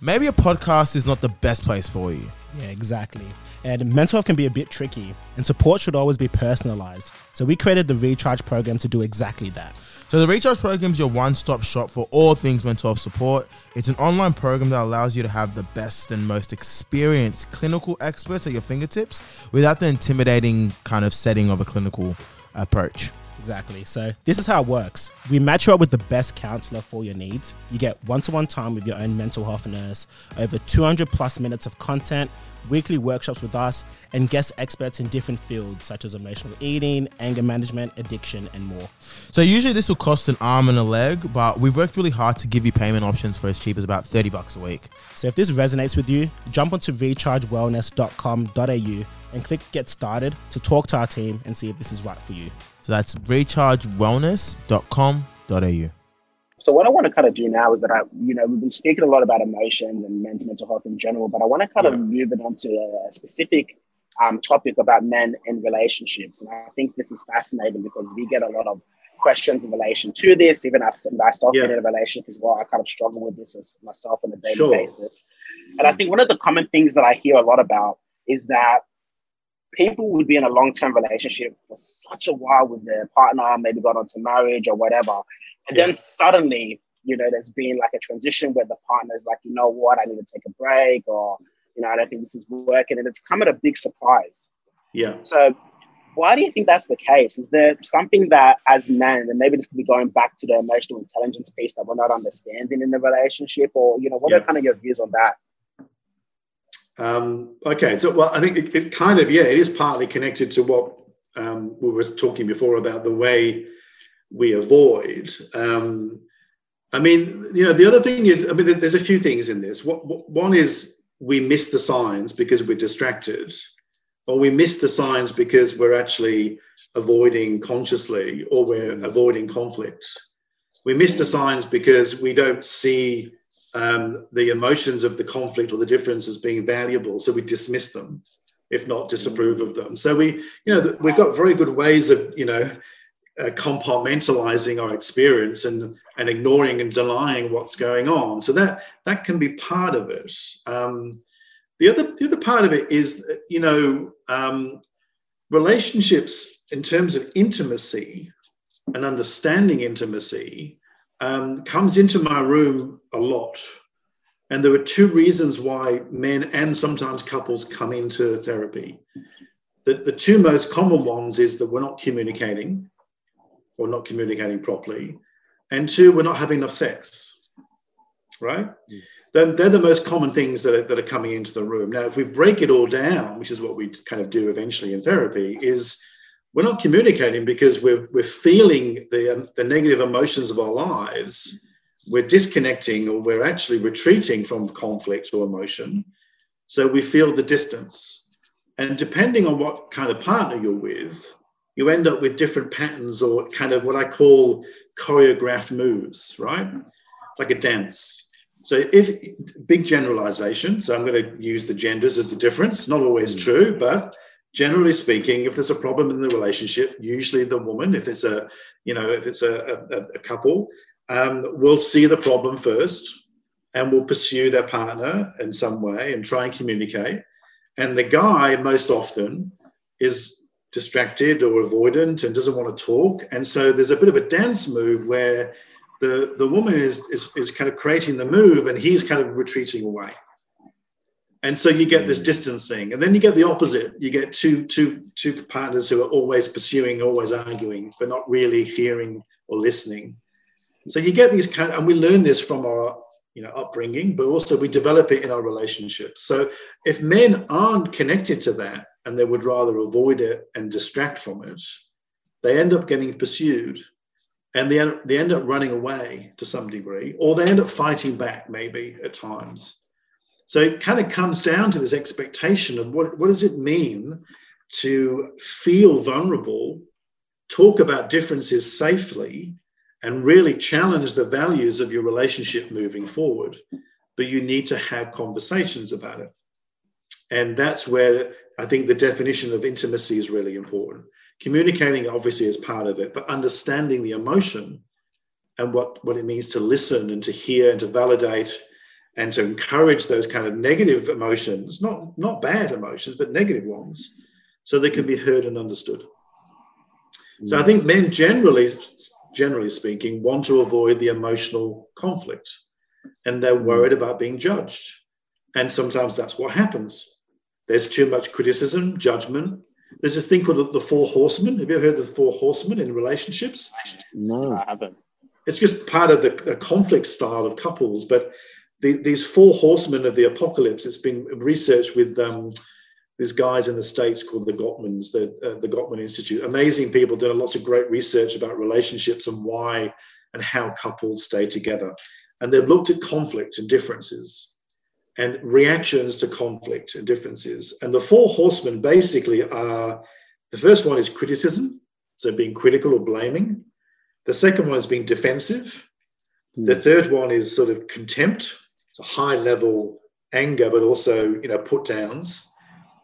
maybe 0.00 0.26
a 0.26 0.32
podcast 0.32 0.96
is 0.96 1.06
not 1.06 1.20
the 1.20 1.28
best 1.28 1.62
place 1.62 1.88
for 1.88 2.12
you. 2.12 2.30
Yeah, 2.58 2.66
exactly. 2.66 3.24
And 3.64 3.94
mental 3.94 4.18
health 4.18 4.26
can 4.26 4.36
be 4.36 4.46
a 4.46 4.50
bit 4.50 4.68
tricky, 4.68 5.14
and 5.36 5.46
support 5.46 5.80
should 5.80 5.96
always 5.96 6.18
be 6.18 6.28
personalized. 6.28 7.10
So 7.32 7.44
we 7.44 7.56
created 7.56 7.88
the 7.88 7.94
Recharge 7.94 8.44
program 8.44 8.76
to 8.78 8.88
do 8.88 9.00
exactly 9.00 9.48
that. 9.50 9.74
So 10.08 10.20
the 10.20 10.26
Recharge 10.26 10.58
program 10.58 10.92
is 10.92 10.98
your 10.98 11.08
one-stop 11.08 11.62
shop 11.62 11.90
for 11.90 12.06
all 12.10 12.34
things 12.34 12.64
mental 12.64 12.90
health 12.90 12.98
support. 12.98 13.48
It's 13.74 13.88
an 13.88 13.94
online 13.96 14.34
program 14.34 14.68
that 14.70 14.82
allows 14.82 15.16
you 15.16 15.22
to 15.22 15.28
have 15.28 15.54
the 15.54 15.62
best 15.74 16.10
and 16.10 16.28
most 16.28 16.52
experienced 16.52 17.50
clinical 17.50 17.96
experts 18.00 18.46
at 18.46 18.52
your 18.52 18.62
fingertips 18.62 19.48
without 19.50 19.80
the 19.80 19.88
intimidating 19.88 20.72
kind 20.84 21.04
of 21.04 21.14
setting 21.14 21.50
of 21.50 21.62
a 21.62 21.64
clinical 21.64 22.14
approach. 22.54 23.10
Exactly. 23.44 23.84
So 23.84 24.10
this 24.24 24.38
is 24.38 24.46
how 24.46 24.62
it 24.62 24.66
works. 24.66 25.10
We 25.30 25.38
match 25.38 25.66
you 25.66 25.74
up 25.74 25.80
with 25.80 25.90
the 25.90 25.98
best 25.98 26.34
counselor 26.34 26.80
for 26.80 27.04
your 27.04 27.12
needs. 27.12 27.52
You 27.70 27.78
get 27.78 28.02
one-to-one 28.06 28.46
time 28.46 28.74
with 28.74 28.86
your 28.86 28.96
own 28.96 29.18
mental 29.18 29.44
health 29.44 29.66
nurse, 29.66 30.06
over 30.38 30.56
200 30.56 31.10
plus 31.10 31.38
minutes 31.38 31.66
of 31.66 31.78
content, 31.78 32.30
weekly 32.70 32.96
workshops 32.96 33.42
with 33.42 33.54
us, 33.54 33.84
and 34.14 34.30
guest 34.30 34.52
experts 34.56 34.98
in 34.98 35.08
different 35.08 35.40
fields 35.40 35.84
such 35.84 36.06
as 36.06 36.14
emotional 36.14 36.56
eating, 36.60 37.06
anger 37.20 37.42
management, 37.42 37.92
addiction, 37.98 38.48
and 38.54 38.64
more. 38.64 38.88
So 39.30 39.42
usually 39.42 39.74
this 39.74 39.90
will 39.90 39.96
cost 39.96 40.30
an 40.30 40.38
arm 40.40 40.70
and 40.70 40.78
a 40.78 40.82
leg, 40.82 41.30
but 41.34 41.60
we've 41.60 41.76
worked 41.76 41.98
really 41.98 42.08
hard 42.08 42.38
to 42.38 42.46
give 42.46 42.64
you 42.64 42.72
payment 42.72 43.04
options 43.04 43.36
for 43.36 43.48
as 43.48 43.58
cheap 43.58 43.76
as 43.76 43.84
about 43.84 44.06
30 44.06 44.30
bucks 44.30 44.56
a 44.56 44.58
week. 44.58 44.88
So 45.14 45.28
if 45.28 45.34
this 45.34 45.50
resonates 45.50 45.98
with 45.98 46.08
you, 46.08 46.30
jump 46.50 46.72
onto 46.72 46.94
rechargewellness.com.au 46.94 49.04
and 49.34 49.44
click 49.44 49.60
get 49.72 49.90
started 49.90 50.34
to 50.50 50.60
talk 50.60 50.86
to 50.86 50.96
our 50.96 51.06
team 51.06 51.42
and 51.44 51.54
see 51.54 51.68
if 51.68 51.76
this 51.76 51.92
is 51.92 52.02
right 52.02 52.18
for 52.18 52.32
you. 52.32 52.50
So 52.84 52.92
that's 52.92 53.14
rechargewellness.com.au. 53.14 55.90
So 56.58 56.72
what 56.72 56.86
I 56.86 56.90
want 56.90 57.06
to 57.06 57.12
kind 57.12 57.26
of 57.26 57.32
do 57.32 57.48
now 57.48 57.72
is 57.72 57.80
that 57.80 57.90
I, 57.90 58.00
you 58.20 58.34
know, 58.34 58.44
we've 58.44 58.60
been 58.60 58.70
speaking 58.70 59.04
a 59.04 59.06
lot 59.06 59.22
about 59.22 59.40
emotions 59.40 60.04
and 60.04 60.22
men's 60.22 60.44
mental 60.44 60.66
health 60.66 60.82
in 60.84 60.98
general, 60.98 61.28
but 61.28 61.40
I 61.40 61.46
want 61.46 61.62
to 61.62 61.68
kind 61.68 61.84
yeah. 61.84 61.94
of 61.94 61.98
move 61.98 62.30
it 62.32 62.40
onto 62.44 62.68
a 62.68 63.08
specific 63.12 63.78
um, 64.22 64.38
topic 64.38 64.76
about 64.76 65.02
men 65.02 65.34
and 65.46 65.64
relationships. 65.64 66.42
And 66.42 66.50
I 66.50 66.66
think 66.76 66.94
this 66.94 67.10
is 67.10 67.24
fascinating 67.24 67.80
because 67.80 68.04
we 68.14 68.26
get 68.26 68.42
a 68.42 68.48
lot 68.48 68.66
of 68.66 68.82
questions 69.18 69.64
in 69.64 69.70
relation 69.70 70.12
to 70.12 70.36
this. 70.36 70.66
Even 70.66 70.82
i 70.82 70.90
myself 71.12 71.56
yeah. 71.56 71.64
in 71.64 71.70
a 71.70 71.80
relationship 71.80 72.28
as 72.28 72.36
well, 72.38 72.58
I 72.60 72.64
kind 72.64 72.82
of 72.82 72.88
struggle 72.88 73.24
with 73.24 73.38
this 73.38 73.56
as 73.56 73.78
myself 73.82 74.20
on 74.24 74.32
a 74.34 74.36
daily 74.36 74.56
sure. 74.56 74.76
basis. 74.76 75.24
And 75.78 75.88
I 75.88 75.94
think 75.94 76.10
one 76.10 76.20
of 76.20 76.28
the 76.28 76.36
common 76.36 76.68
things 76.68 76.92
that 76.94 77.04
I 77.04 77.14
hear 77.14 77.36
a 77.36 77.42
lot 77.42 77.60
about 77.60 78.00
is 78.28 78.48
that 78.48 78.80
people 79.76 80.10
would 80.12 80.26
be 80.26 80.36
in 80.36 80.44
a 80.44 80.48
long 80.48 80.72
term 80.72 80.94
relationship 80.94 81.56
for 81.68 81.76
such 81.76 82.28
a 82.28 82.32
while 82.32 82.66
with 82.66 82.84
their 82.84 83.08
partner, 83.14 83.56
maybe 83.58 83.80
got 83.80 83.96
onto 83.96 84.18
marriage 84.18 84.68
or 84.68 84.74
whatever. 84.74 85.20
And 85.68 85.76
yeah. 85.76 85.86
then 85.86 85.94
suddenly, 85.94 86.80
you 87.04 87.16
know, 87.16 87.26
there's 87.30 87.50
been 87.50 87.78
like 87.78 87.90
a 87.94 87.98
transition 87.98 88.52
where 88.54 88.64
the 88.64 88.76
partner 88.88 89.14
is 89.16 89.24
like, 89.26 89.38
you 89.44 89.54
know 89.54 89.68
what, 89.68 89.98
I 90.00 90.04
need 90.06 90.16
to 90.16 90.26
take 90.32 90.42
a 90.46 90.50
break, 90.50 91.04
or, 91.06 91.38
you 91.76 91.82
know, 91.82 91.88
I 91.88 91.96
don't 91.96 92.08
think 92.08 92.22
this 92.22 92.34
is 92.34 92.46
working. 92.48 92.98
And 92.98 93.06
it's 93.06 93.20
come 93.20 93.42
at 93.42 93.48
a 93.48 93.52
big 93.52 93.76
surprise. 93.76 94.48
Yeah. 94.92 95.16
So, 95.22 95.54
why 96.14 96.36
do 96.36 96.42
you 96.42 96.52
think 96.52 96.66
that's 96.66 96.86
the 96.86 96.96
case? 96.96 97.38
Is 97.38 97.50
there 97.50 97.76
something 97.82 98.28
that, 98.28 98.58
as 98.68 98.88
men, 98.88 99.26
and 99.28 99.38
maybe 99.38 99.56
this 99.56 99.66
could 99.66 99.76
be 99.76 99.84
going 99.84 100.08
back 100.08 100.38
to 100.38 100.46
the 100.46 100.58
emotional 100.58 101.00
intelligence 101.00 101.50
piece 101.50 101.74
that 101.74 101.84
we're 101.86 101.96
not 101.96 102.12
understanding 102.12 102.82
in 102.82 102.90
the 102.90 103.00
relationship, 103.00 103.72
or, 103.74 104.00
you 104.00 104.10
know, 104.10 104.18
what 104.18 104.30
yeah. 104.30 104.38
are 104.38 104.40
kind 104.40 104.56
of 104.56 104.64
your 104.64 104.74
views 104.74 105.00
on 105.00 105.10
that? 105.10 105.34
Um, 106.98 107.56
okay, 107.66 107.98
so 107.98 108.10
well, 108.10 108.30
I 108.32 108.40
think 108.40 108.56
it, 108.56 108.74
it, 108.74 108.94
kind 108.94 109.18
of 109.18 109.30
yeah, 109.30 109.42
it 109.42 109.58
is 109.58 109.68
partly 109.68 110.06
connected 110.06 110.50
to 110.52 110.62
what 110.62 110.96
um, 111.36 111.76
we 111.80 111.90
were 111.90 112.04
talking 112.04 112.46
before 112.46 112.76
about 112.76 113.02
the 113.02 113.10
way 113.10 113.66
we 114.30 114.52
avoid. 114.52 115.32
Um, 115.54 116.20
I 116.92 117.00
mean, 117.00 117.46
you 117.52 117.64
know, 117.64 117.72
the 117.72 117.86
other 117.86 118.00
thing 118.00 118.26
is, 118.26 118.48
I 118.48 118.52
mean, 118.52 118.78
there's 118.78 118.94
a 118.94 119.00
few 119.00 119.18
things 119.18 119.48
in 119.48 119.60
this. 119.60 119.84
What 119.84 120.30
One 120.30 120.54
is 120.54 121.00
we 121.18 121.40
miss 121.40 121.70
the 121.70 121.78
signs 121.78 122.32
because 122.32 122.62
we're 122.62 122.76
distracted, 122.76 123.52
or 124.28 124.38
we 124.38 124.50
miss 124.50 124.78
the 124.78 124.88
signs 124.88 125.32
because 125.32 125.76
we're 125.76 125.98
actually 125.98 126.60
avoiding 126.94 127.60
consciously, 127.60 128.44
or 128.52 128.64
we're 128.64 129.04
avoiding 129.04 129.48
conflict. 129.48 130.06
We 130.84 130.94
miss 130.94 131.16
the 131.16 131.26
signs 131.26 131.64
because 131.64 132.20
we 132.20 132.32
don't 132.32 132.62
see 132.62 133.32
um, 133.74 134.26
the 134.32 134.50
emotions 134.50 135.04
of 135.04 135.16
the 135.16 135.24
conflict 135.24 135.72
or 135.72 135.76
the 135.76 135.86
difference 135.86 136.28
as 136.28 136.38
being 136.38 136.64
valuable. 136.64 137.18
So 137.18 137.32
we 137.32 137.42
dismiss 137.42 137.92
them, 137.92 138.22
if 138.70 138.86
not 138.86 139.08
disapprove 139.08 139.60
of 139.60 139.74
them. 139.74 139.96
So 139.96 140.14
we, 140.16 140.44
you 140.64 140.74
know, 140.74 140.96
we've 141.00 141.16
got 141.16 141.36
very 141.36 141.54
good 141.54 141.68
ways 141.68 142.10
of, 142.10 142.32
you 142.36 142.44
know, 142.44 142.70
uh, 143.38 143.46
compartmentalizing 143.46 144.80
our 144.80 144.94
experience 144.94 145.64
and 145.64 145.98
and 146.16 146.28
ignoring 146.28 146.80
and 146.80 146.92
denying 146.92 147.50
what's 147.50 147.74
going 147.74 148.08
on. 148.08 148.40
So 148.40 148.52
that 148.52 148.84
that 149.06 149.24
can 149.24 149.38
be 149.38 149.54
part 149.54 149.96
of 149.96 150.08
it. 150.08 150.32
Um, 150.66 151.20
the 151.80 151.88
other 151.88 152.14
the 152.14 152.26
other 152.26 152.36
part 152.36 152.64
of 152.64 152.72
it 152.72 152.92
is, 152.92 153.28
you 153.50 153.58
know, 153.58 154.12
um, 154.28 154.82
relationships 155.50 156.62
in 156.70 156.82
terms 156.82 157.16
of 157.16 157.30
intimacy 157.34 158.30
and 158.94 159.04
understanding 159.04 159.80
intimacy 159.80 160.78
um, 161.20 161.62
comes 161.64 161.96
into 161.96 162.18
my 162.18 162.40
room 162.40 163.00
a 163.12 163.18
lot. 163.18 163.60
And 164.50 164.64
there 164.64 164.74
are 164.74 164.78
two 164.78 165.08
reasons 165.08 165.58
why 165.58 166.02
men 166.10 166.44
and 166.52 166.76
sometimes 166.76 167.22
couples 167.22 167.64
come 167.64 167.92
into 167.92 168.36
therapy. 168.38 169.00
The, 169.84 169.94
the 169.94 170.12
two 170.12 170.38
most 170.38 170.70
common 170.70 171.04
ones 171.04 171.38
is 171.38 171.58
that 171.58 171.66
we're 171.66 171.80
not 171.80 172.00
communicating 172.00 172.90
or 173.78 173.88
not 173.88 174.04
communicating 174.04 174.60
properly. 174.60 175.18
And 175.70 175.88
two, 175.88 176.12
we're 176.12 176.22
not 176.22 176.36
having 176.36 176.58
enough 176.58 176.70
sex, 176.70 177.48
right? 178.40 178.66
Mm. 178.66 179.00
Then 179.32 179.56
they're 179.56 179.68
the 179.68 179.80
most 179.80 180.04
common 180.04 180.32
things 180.32 180.62
that 180.62 180.74
are, 180.74 180.82
that 180.82 180.98
are 180.98 181.02
coming 181.02 181.32
into 181.32 181.52
the 181.52 181.64
room. 181.64 181.90
Now, 181.90 182.02
if 182.02 182.16
we 182.16 182.22
break 182.22 182.62
it 182.62 182.70
all 182.70 182.86
down, 182.86 183.38
which 183.38 183.50
is 183.50 183.60
what 183.60 183.76
we 183.76 183.88
kind 183.88 184.22
of 184.22 184.30
do 184.30 184.48
eventually 184.48 184.94
in 184.94 185.02
therapy, 185.02 185.58
is 185.60 186.00
we're 186.54 186.62
not 186.62 186.80
communicating 186.80 187.44
because 187.44 187.82
we're, 187.82 188.08
we're 188.12 188.22
feeling 188.22 189.06
the, 189.10 189.34
um, 189.34 189.48
the 189.56 189.64
negative 189.64 190.00
emotions 190.00 190.50
of 190.50 190.58
our 190.60 190.72
lives. 190.72 191.66
We're 192.08 192.26
disconnecting 192.26 193.08
or 193.08 193.20
we're 193.20 193.44
actually 193.44 193.78
retreating 193.78 194.44
from 194.44 194.68
conflict 194.68 195.30
or 195.34 195.44
emotion. 195.44 196.04
So 196.68 196.86
we 196.86 197.02
feel 197.02 197.34
the 197.34 197.42
distance. 197.42 198.36
And 198.78 198.96
depending 198.96 199.46
on 199.46 199.58
what 199.58 199.90
kind 199.90 200.10
of 200.10 200.20
partner 200.20 200.56
you're 200.56 200.72
with, 200.72 201.34
you 201.76 201.88
end 201.88 202.06
up 202.06 202.20
with 202.20 202.36
different 202.36 202.70
patterns 202.70 203.20
or 203.20 203.48
kind 203.50 203.72
of 203.72 203.84
what 203.84 203.96
I 203.96 204.04
call 204.04 204.64
choreographed 204.98 205.72
moves, 205.72 206.36
right? 206.38 206.72
Like 207.38 207.50
a 207.50 207.58
dance. 207.58 208.30
So 208.62 208.82
if 208.92 209.20
big 209.66 209.84
generalization, 209.84 210.80
so 210.80 210.94
I'm 210.94 211.04
going 211.04 211.22
to 211.22 211.44
use 211.44 211.66
the 211.66 211.74
genders 211.74 212.16
as 212.16 212.32
a 212.32 212.36
difference, 212.36 212.88
not 212.88 213.02
always 213.02 213.34
mm. 213.34 213.42
true, 213.42 213.78
but 213.78 214.16
generally 214.54 214.92
speaking, 214.92 215.44
if 215.44 215.54
there's 215.54 215.70
a 215.70 215.74
problem 215.74 216.10
in 216.10 216.22
the 216.22 216.28
relationship, 216.28 216.96
usually 217.00 217.44
the 217.44 217.58
woman, 217.58 217.94
if 217.94 218.08
it's 218.08 218.24
a, 218.24 218.48
you 218.84 218.94
know, 218.94 219.10
if 219.10 219.26
it's 219.26 219.42
a, 219.42 219.84
a, 219.90 219.96
a 220.14 220.18
couple, 220.20 220.68
um, 221.08 221.58
will 221.58 221.76
see 221.76 222.06
the 222.06 222.16
problem 222.16 222.56
first 222.56 223.24
and 223.74 223.90
will 223.90 224.04
pursue 224.04 224.50
their 224.50 224.62
partner 224.62 225.34
in 225.40 225.52
some 225.52 225.82
way 225.82 226.14
and 226.14 226.24
try 226.24 226.44
and 226.44 226.54
communicate. 226.54 227.22
And 227.76 227.98
the 227.98 228.04
guy 228.04 228.56
most 228.56 228.88
often 228.88 229.52
is 229.98 230.48
distracted 230.70 231.42
or 231.42 231.62
avoidant 231.62 232.24
and 232.24 232.34
doesn't 232.34 232.56
want 232.56 232.76
to 232.76 232.84
talk. 232.84 233.22
And 233.32 233.44
so 233.44 233.72
there's 233.72 233.90
a 233.90 233.96
bit 233.96 234.08
of 234.08 234.16
a 234.16 234.28
dance 234.28 234.68
move 234.68 235.06
where 235.06 235.54
the, 236.00 236.34
the 236.38 236.46
woman 236.46 236.74
is, 236.74 237.00
is, 237.10 237.30
is 237.36 237.50
kind 237.50 237.68
of 237.68 237.76
creating 237.76 238.16
the 238.16 238.24
move 238.24 238.68
and 238.68 238.78
he's 238.78 239.02
kind 239.02 239.20
of 239.20 239.36
retreating 239.36 239.84
away. 239.84 240.12
And 241.44 241.58
so 241.58 241.68
you 241.68 241.84
get 241.84 242.06
this 242.06 242.20
mm. 242.20 242.24
distancing. 242.24 242.92
And 242.94 243.00
then 243.00 243.14
you 243.14 243.20
get 243.20 243.34
the 243.34 243.44
opposite. 243.44 243.92
You 244.00 244.10
get 244.10 244.32
two, 244.32 244.64
two, 244.64 245.04
two 245.14 245.42
partners 245.44 245.88
who 245.88 246.02
are 246.02 246.08
always 246.08 246.48
pursuing, 246.48 247.02
always 247.02 247.32
arguing, 247.32 247.92
but 248.00 248.08
not 248.08 248.28
really 248.28 248.64
hearing 248.64 249.22
or 249.46 249.58
listening. 249.58 250.16
So 250.88 250.98
you 250.98 251.12
get 251.12 251.32
these 251.32 251.46
kind 251.46 251.70
of, 251.70 251.78
and 251.78 251.86
we 251.86 251.94
learn 251.94 252.22
this 252.22 252.40
from 252.40 252.64
our 252.66 252.98
you 253.34 253.42
know 253.42 253.50
upbringing, 253.50 254.16
but 254.16 254.26
also 254.26 254.56
we 254.56 254.68
develop 254.68 255.12
it 255.12 255.22
in 255.22 255.30
our 255.30 255.42
relationships. 255.42 256.22
So 256.22 256.50
if 256.86 257.02
men 257.02 257.44
aren't 257.48 257.92
connected 257.92 258.40
to 258.42 258.52
that 258.54 258.86
and 259.04 259.18
they 259.18 259.24
would 259.24 259.44
rather 259.44 259.76
avoid 259.78 260.20
it 260.20 260.48
and 260.54 260.70
distract 260.70 261.18
from 261.18 261.44
it, 261.44 261.60
they 262.42 262.58
end 262.58 262.72
up 262.72 262.86
getting 262.86 263.12
pursued 263.14 263.80
and 264.54 264.70
they, 264.70 264.78
they 265.04 265.18
end 265.18 265.32
up 265.32 265.42
running 265.44 265.72
away 265.72 266.32
to 266.36 266.46
some 266.46 266.70
degree, 266.70 267.14
or 267.18 267.34
they 267.34 267.44
end 267.44 267.58
up 267.58 267.68
fighting 267.68 268.16
back 268.16 268.48
maybe 268.48 268.96
at 269.02 269.12
times. 269.12 269.83
So 270.54 270.60
it 270.60 270.80
kind 270.80 271.00
of 271.00 271.10
comes 271.10 271.42
down 271.42 271.72
to 271.72 271.80
this 271.80 271.92
expectation 271.92 272.78
of 272.78 272.92
what, 272.92 273.18
what 273.18 273.26
does 273.26 273.42
it 273.42 273.58
mean 273.58 274.20
to 274.74 275.32
feel 275.36 275.98
vulnerable, 275.98 276.80
talk 277.48 277.80
about 277.80 278.08
differences 278.08 278.78
safely, 278.78 279.56
and 280.00 280.24
really 280.24 280.54
challenge 280.54 281.14
the 281.14 281.24
values 281.24 281.80
of 281.80 281.92
your 281.92 282.04
relationship 282.04 282.70
moving 282.70 283.04
forward. 283.04 283.56
But 284.16 284.28
you 284.28 284.42
need 284.42 284.68
to 284.68 284.78
have 284.78 285.10
conversations 285.10 285.90
about 285.90 286.20
it. 286.20 286.32
And 287.32 287.56
that's 287.56 287.88
where 287.88 288.34
I 288.56 288.66
think 288.66 288.86
the 288.86 288.94
definition 288.94 289.52
of 289.52 289.64
intimacy 289.64 290.18
is 290.18 290.30
really 290.30 290.54
important. 290.54 291.06
Communicating 291.40 292.08
obviously 292.08 292.46
is 292.46 292.58
part 292.58 292.86
of 292.86 293.00
it, 293.00 293.12
but 293.12 293.28
understanding 293.28 294.04
the 294.04 294.12
emotion 294.12 294.84
and 295.58 295.74
what, 295.74 296.04
what 296.04 296.16
it 296.16 296.24
means 296.24 296.50
to 296.50 296.60
listen 296.60 297.10
and 297.10 297.24
to 297.24 297.32
hear 297.32 297.72
and 297.72 297.80
to 297.80 297.88
validate 297.88 298.56
and 299.16 299.32
to 299.32 299.42
encourage 299.42 300.06
those 300.06 300.26
kind 300.26 300.46
of 300.46 300.56
negative 300.56 301.08
emotions, 301.08 301.80
not, 301.80 302.16
not 302.18 302.42
bad 302.42 302.72
emotions, 302.72 303.16
but 303.16 303.32
negative 303.32 303.64
ones, 303.64 304.20
so 304.64 304.78
they 304.78 304.90
can 304.90 305.06
be 305.06 305.16
heard 305.16 305.44
and 305.44 305.56
understood. 305.56 306.02
So 307.44 307.58
I 307.58 307.62
think 307.62 307.84
men 307.84 308.10
generally 308.10 308.72
generally 309.34 309.68
speaking, 309.68 310.22
want 310.22 310.46
to 310.46 310.60
avoid 310.60 310.98
the 310.98 311.08
emotional 311.08 311.90
conflict 311.94 312.50
and 313.26 313.42
they're 313.42 313.58
hmm. 313.58 313.66
worried 313.66 313.92
about 313.92 314.18
being 314.18 314.38
judged. 314.38 314.90
And 315.54 315.70
sometimes 315.70 316.16
that's 316.16 316.38
what 316.38 316.52
happens. 316.52 317.18
There's 317.68 317.88
too 317.88 318.06
much 318.06 318.32
criticism, 318.32 318.98
judgment. 318.98 319.60
There's 320.00 320.14
this 320.14 320.26
thing 320.26 320.44
called 320.44 320.72
the 320.72 320.80
four 320.80 321.06
horsemen. 321.06 321.58
Have 321.58 321.70
you 321.70 321.76
ever 321.76 321.86
heard 321.86 321.98
of 321.98 322.08
the 322.08 322.14
four 322.14 322.32
horsemen 322.32 322.80
in 322.80 322.92
relationships? 322.92 323.72
No, 324.12 324.52
I 324.52 324.64
haven't. 324.66 324.96
It's 325.46 325.58
just 325.58 325.86
part 325.86 326.10
of 326.10 326.22
the, 326.22 326.30
the 326.30 326.56
conflict 326.56 327.06
style 327.06 327.46
of 327.46 327.56
couples. 327.56 328.04
But 328.04 328.32
the, 328.84 328.98
these 328.98 329.26
four 329.26 329.54
horsemen 329.54 330.04
of 330.04 330.14
the 330.14 330.24
apocalypse, 330.24 330.84
it's 330.84 330.98
been 330.98 331.24
researched 331.24 331.96
with 331.96 332.18
um, 332.18 332.52
these 333.18 333.32
guys 333.32 333.66
in 333.66 333.76
the 333.76 333.82
states 333.82 334.22
called 334.22 334.44
the 334.44 334.52
Gottmans, 334.52 335.10
the 335.10 335.34
uh, 335.42 335.58
the 335.58 335.68
Gottman 335.68 336.00
Institute. 336.00 336.44
Amazing 336.44 336.92
people 336.92 337.16
doing 337.16 337.38
lots 337.38 337.54
of 337.54 337.64
great 337.64 337.90
research 337.90 338.36
about 338.36 338.58
relationships 338.58 339.26
and 339.26 339.42
why 339.42 339.94
and 340.34 340.42
how 340.42 340.68
couples 340.72 341.24
stay 341.24 341.46
together. 341.46 341.94
And 342.42 342.52
they've 342.52 342.68
looked 342.68 342.90
at 342.90 343.00
conflict 343.00 343.56
and 343.56 343.66
differences 343.66 344.54
and 345.16 345.38
reactions 345.42 346.18
to 346.18 346.26
conflict 346.26 346.94
and 346.94 347.06
differences. 347.06 347.78
And 347.80 347.94
the 347.94 348.02
four 348.02 348.28
horsemen 348.28 348.82
basically 348.82 349.44
are 349.44 350.04
the 350.50 350.58
first 350.58 350.84
one 350.84 350.98
is 350.98 351.08
criticism, 351.08 351.80
so 352.18 352.32
being 352.32 352.52
critical 352.52 352.92
or 352.92 353.00
blaming. 353.00 353.64
The 354.26 354.34
second 354.34 354.68
one 354.68 354.76
is 354.76 354.86
being 354.86 355.06
defensive. 355.06 355.88
The 356.54 356.74
hmm. 356.74 356.82
third 356.82 357.10
one 357.10 357.30
is 357.30 357.56
sort 357.56 357.70
of 357.70 357.86
contempt, 357.86 358.58
so 358.94 359.02
high 359.02 359.34
level 359.34 360.00
anger, 360.32 360.70
but 360.70 360.82
also 360.82 361.34
you 361.34 361.48
know 361.48 361.58
put 361.58 361.84
downs. 361.86 362.48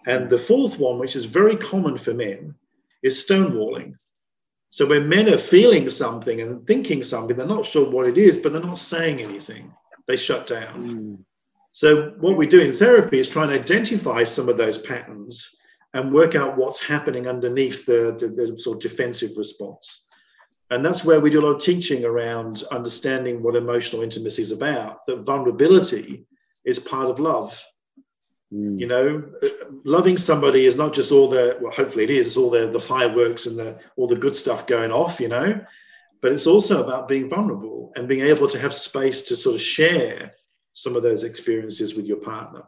And 0.06 0.30
the 0.30 0.38
fourth 0.38 0.78
one, 0.78 0.98
which 0.98 1.14
is 1.14 1.26
very 1.26 1.56
common 1.56 1.98
for 1.98 2.14
men, 2.14 2.54
is 3.02 3.24
stonewalling. 3.24 3.94
So 4.70 4.86
when 4.86 5.08
men 5.08 5.28
are 5.28 5.36
feeling 5.36 5.90
something 5.90 6.40
and 6.40 6.64
thinking 6.66 7.02
something, 7.02 7.36
they're 7.36 7.46
not 7.46 7.66
sure 7.66 7.90
what 7.90 8.06
it 8.06 8.16
is, 8.16 8.38
but 8.38 8.52
they're 8.52 8.62
not 8.62 8.78
saying 8.78 9.20
anything. 9.20 9.74
They 10.06 10.16
shut 10.16 10.46
down. 10.46 10.84
Mm. 10.84 11.18
So 11.72 12.14
what 12.20 12.36
we 12.36 12.46
do 12.46 12.60
in 12.60 12.72
therapy 12.72 13.18
is 13.18 13.28
try 13.28 13.42
and 13.42 13.52
identify 13.52 14.22
some 14.24 14.48
of 14.48 14.56
those 14.56 14.78
patterns 14.78 15.56
and 15.92 16.12
work 16.12 16.36
out 16.36 16.56
what's 16.56 16.82
happening 16.82 17.26
underneath 17.26 17.84
the, 17.84 18.16
the, 18.18 18.28
the 18.28 18.58
sort 18.58 18.76
of 18.76 18.90
defensive 18.90 19.36
response. 19.36 20.08
And 20.70 20.86
that's 20.86 21.04
where 21.04 21.20
we 21.20 21.30
do 21.30 21.40
a 21.40 21.46
lot 21.46 21.56
of 21.56 21.62
teaching 21.62 22.04
around 22.04 22.62
understanding 22.70 23.42
what 23.42 23.56
emotional 23.56 24.02
intimacy 24.02 24.42
is 24.42 24.52
about, 24.52 25.04
that 25.06 25.20
vulnerability 25.20 26.26
is 26.64 26.78
part 26.78 27.08
of 27.08 27.18
love. 27.18 27.60
Mm. 28.52 28.78
You 28.78 28.86
know, 28.86 29.24
loving 29.84 30.16
somebody 30.16 30.66
is 30.66 30.76
not 30.76 30.92
just 30.92 31.12
all 31.12 31.28
the 31.28 31.58
well, 31.60 31.72
hopefully 31.72 32.04
it 32.04 32.10
is 32.10 32.36
all 32.36 32.50
the 32.50 32.68
the 32.68 32.80
fireworks 32.80 33.46
and 33.46 33.58
the 33.58 33.78
all 33.96 34.08
the 34.08 34.16
good 34.16 34.34
stuff 34.34 34.66
going 34.66 34.90
off. 34.90 35.20
You 35.20 35.28
know, 35.28 35.60
but 36.20 36.32
it's 36.32 36.46
also 36.46 36.82
about 36.82 37.08
being 37.08 37.28
vulnerable 37.28 37.92
and 37.96 38.08
being 38.08 38.24
able 38.24 38.48
to 38.48 38.58
have 38.58 38.74
space 38.74 39.22
to 39.22 39.36
sort 39.36 39.54
of 39.54 39.62
share 39.62 40.34
some 40.72 40.96
of 40.96 41.02
those 41.02 41.24
experiences 41.24 41.94
with 41.94 42.06
your 42.06 42.18
partner. 42.18 42.62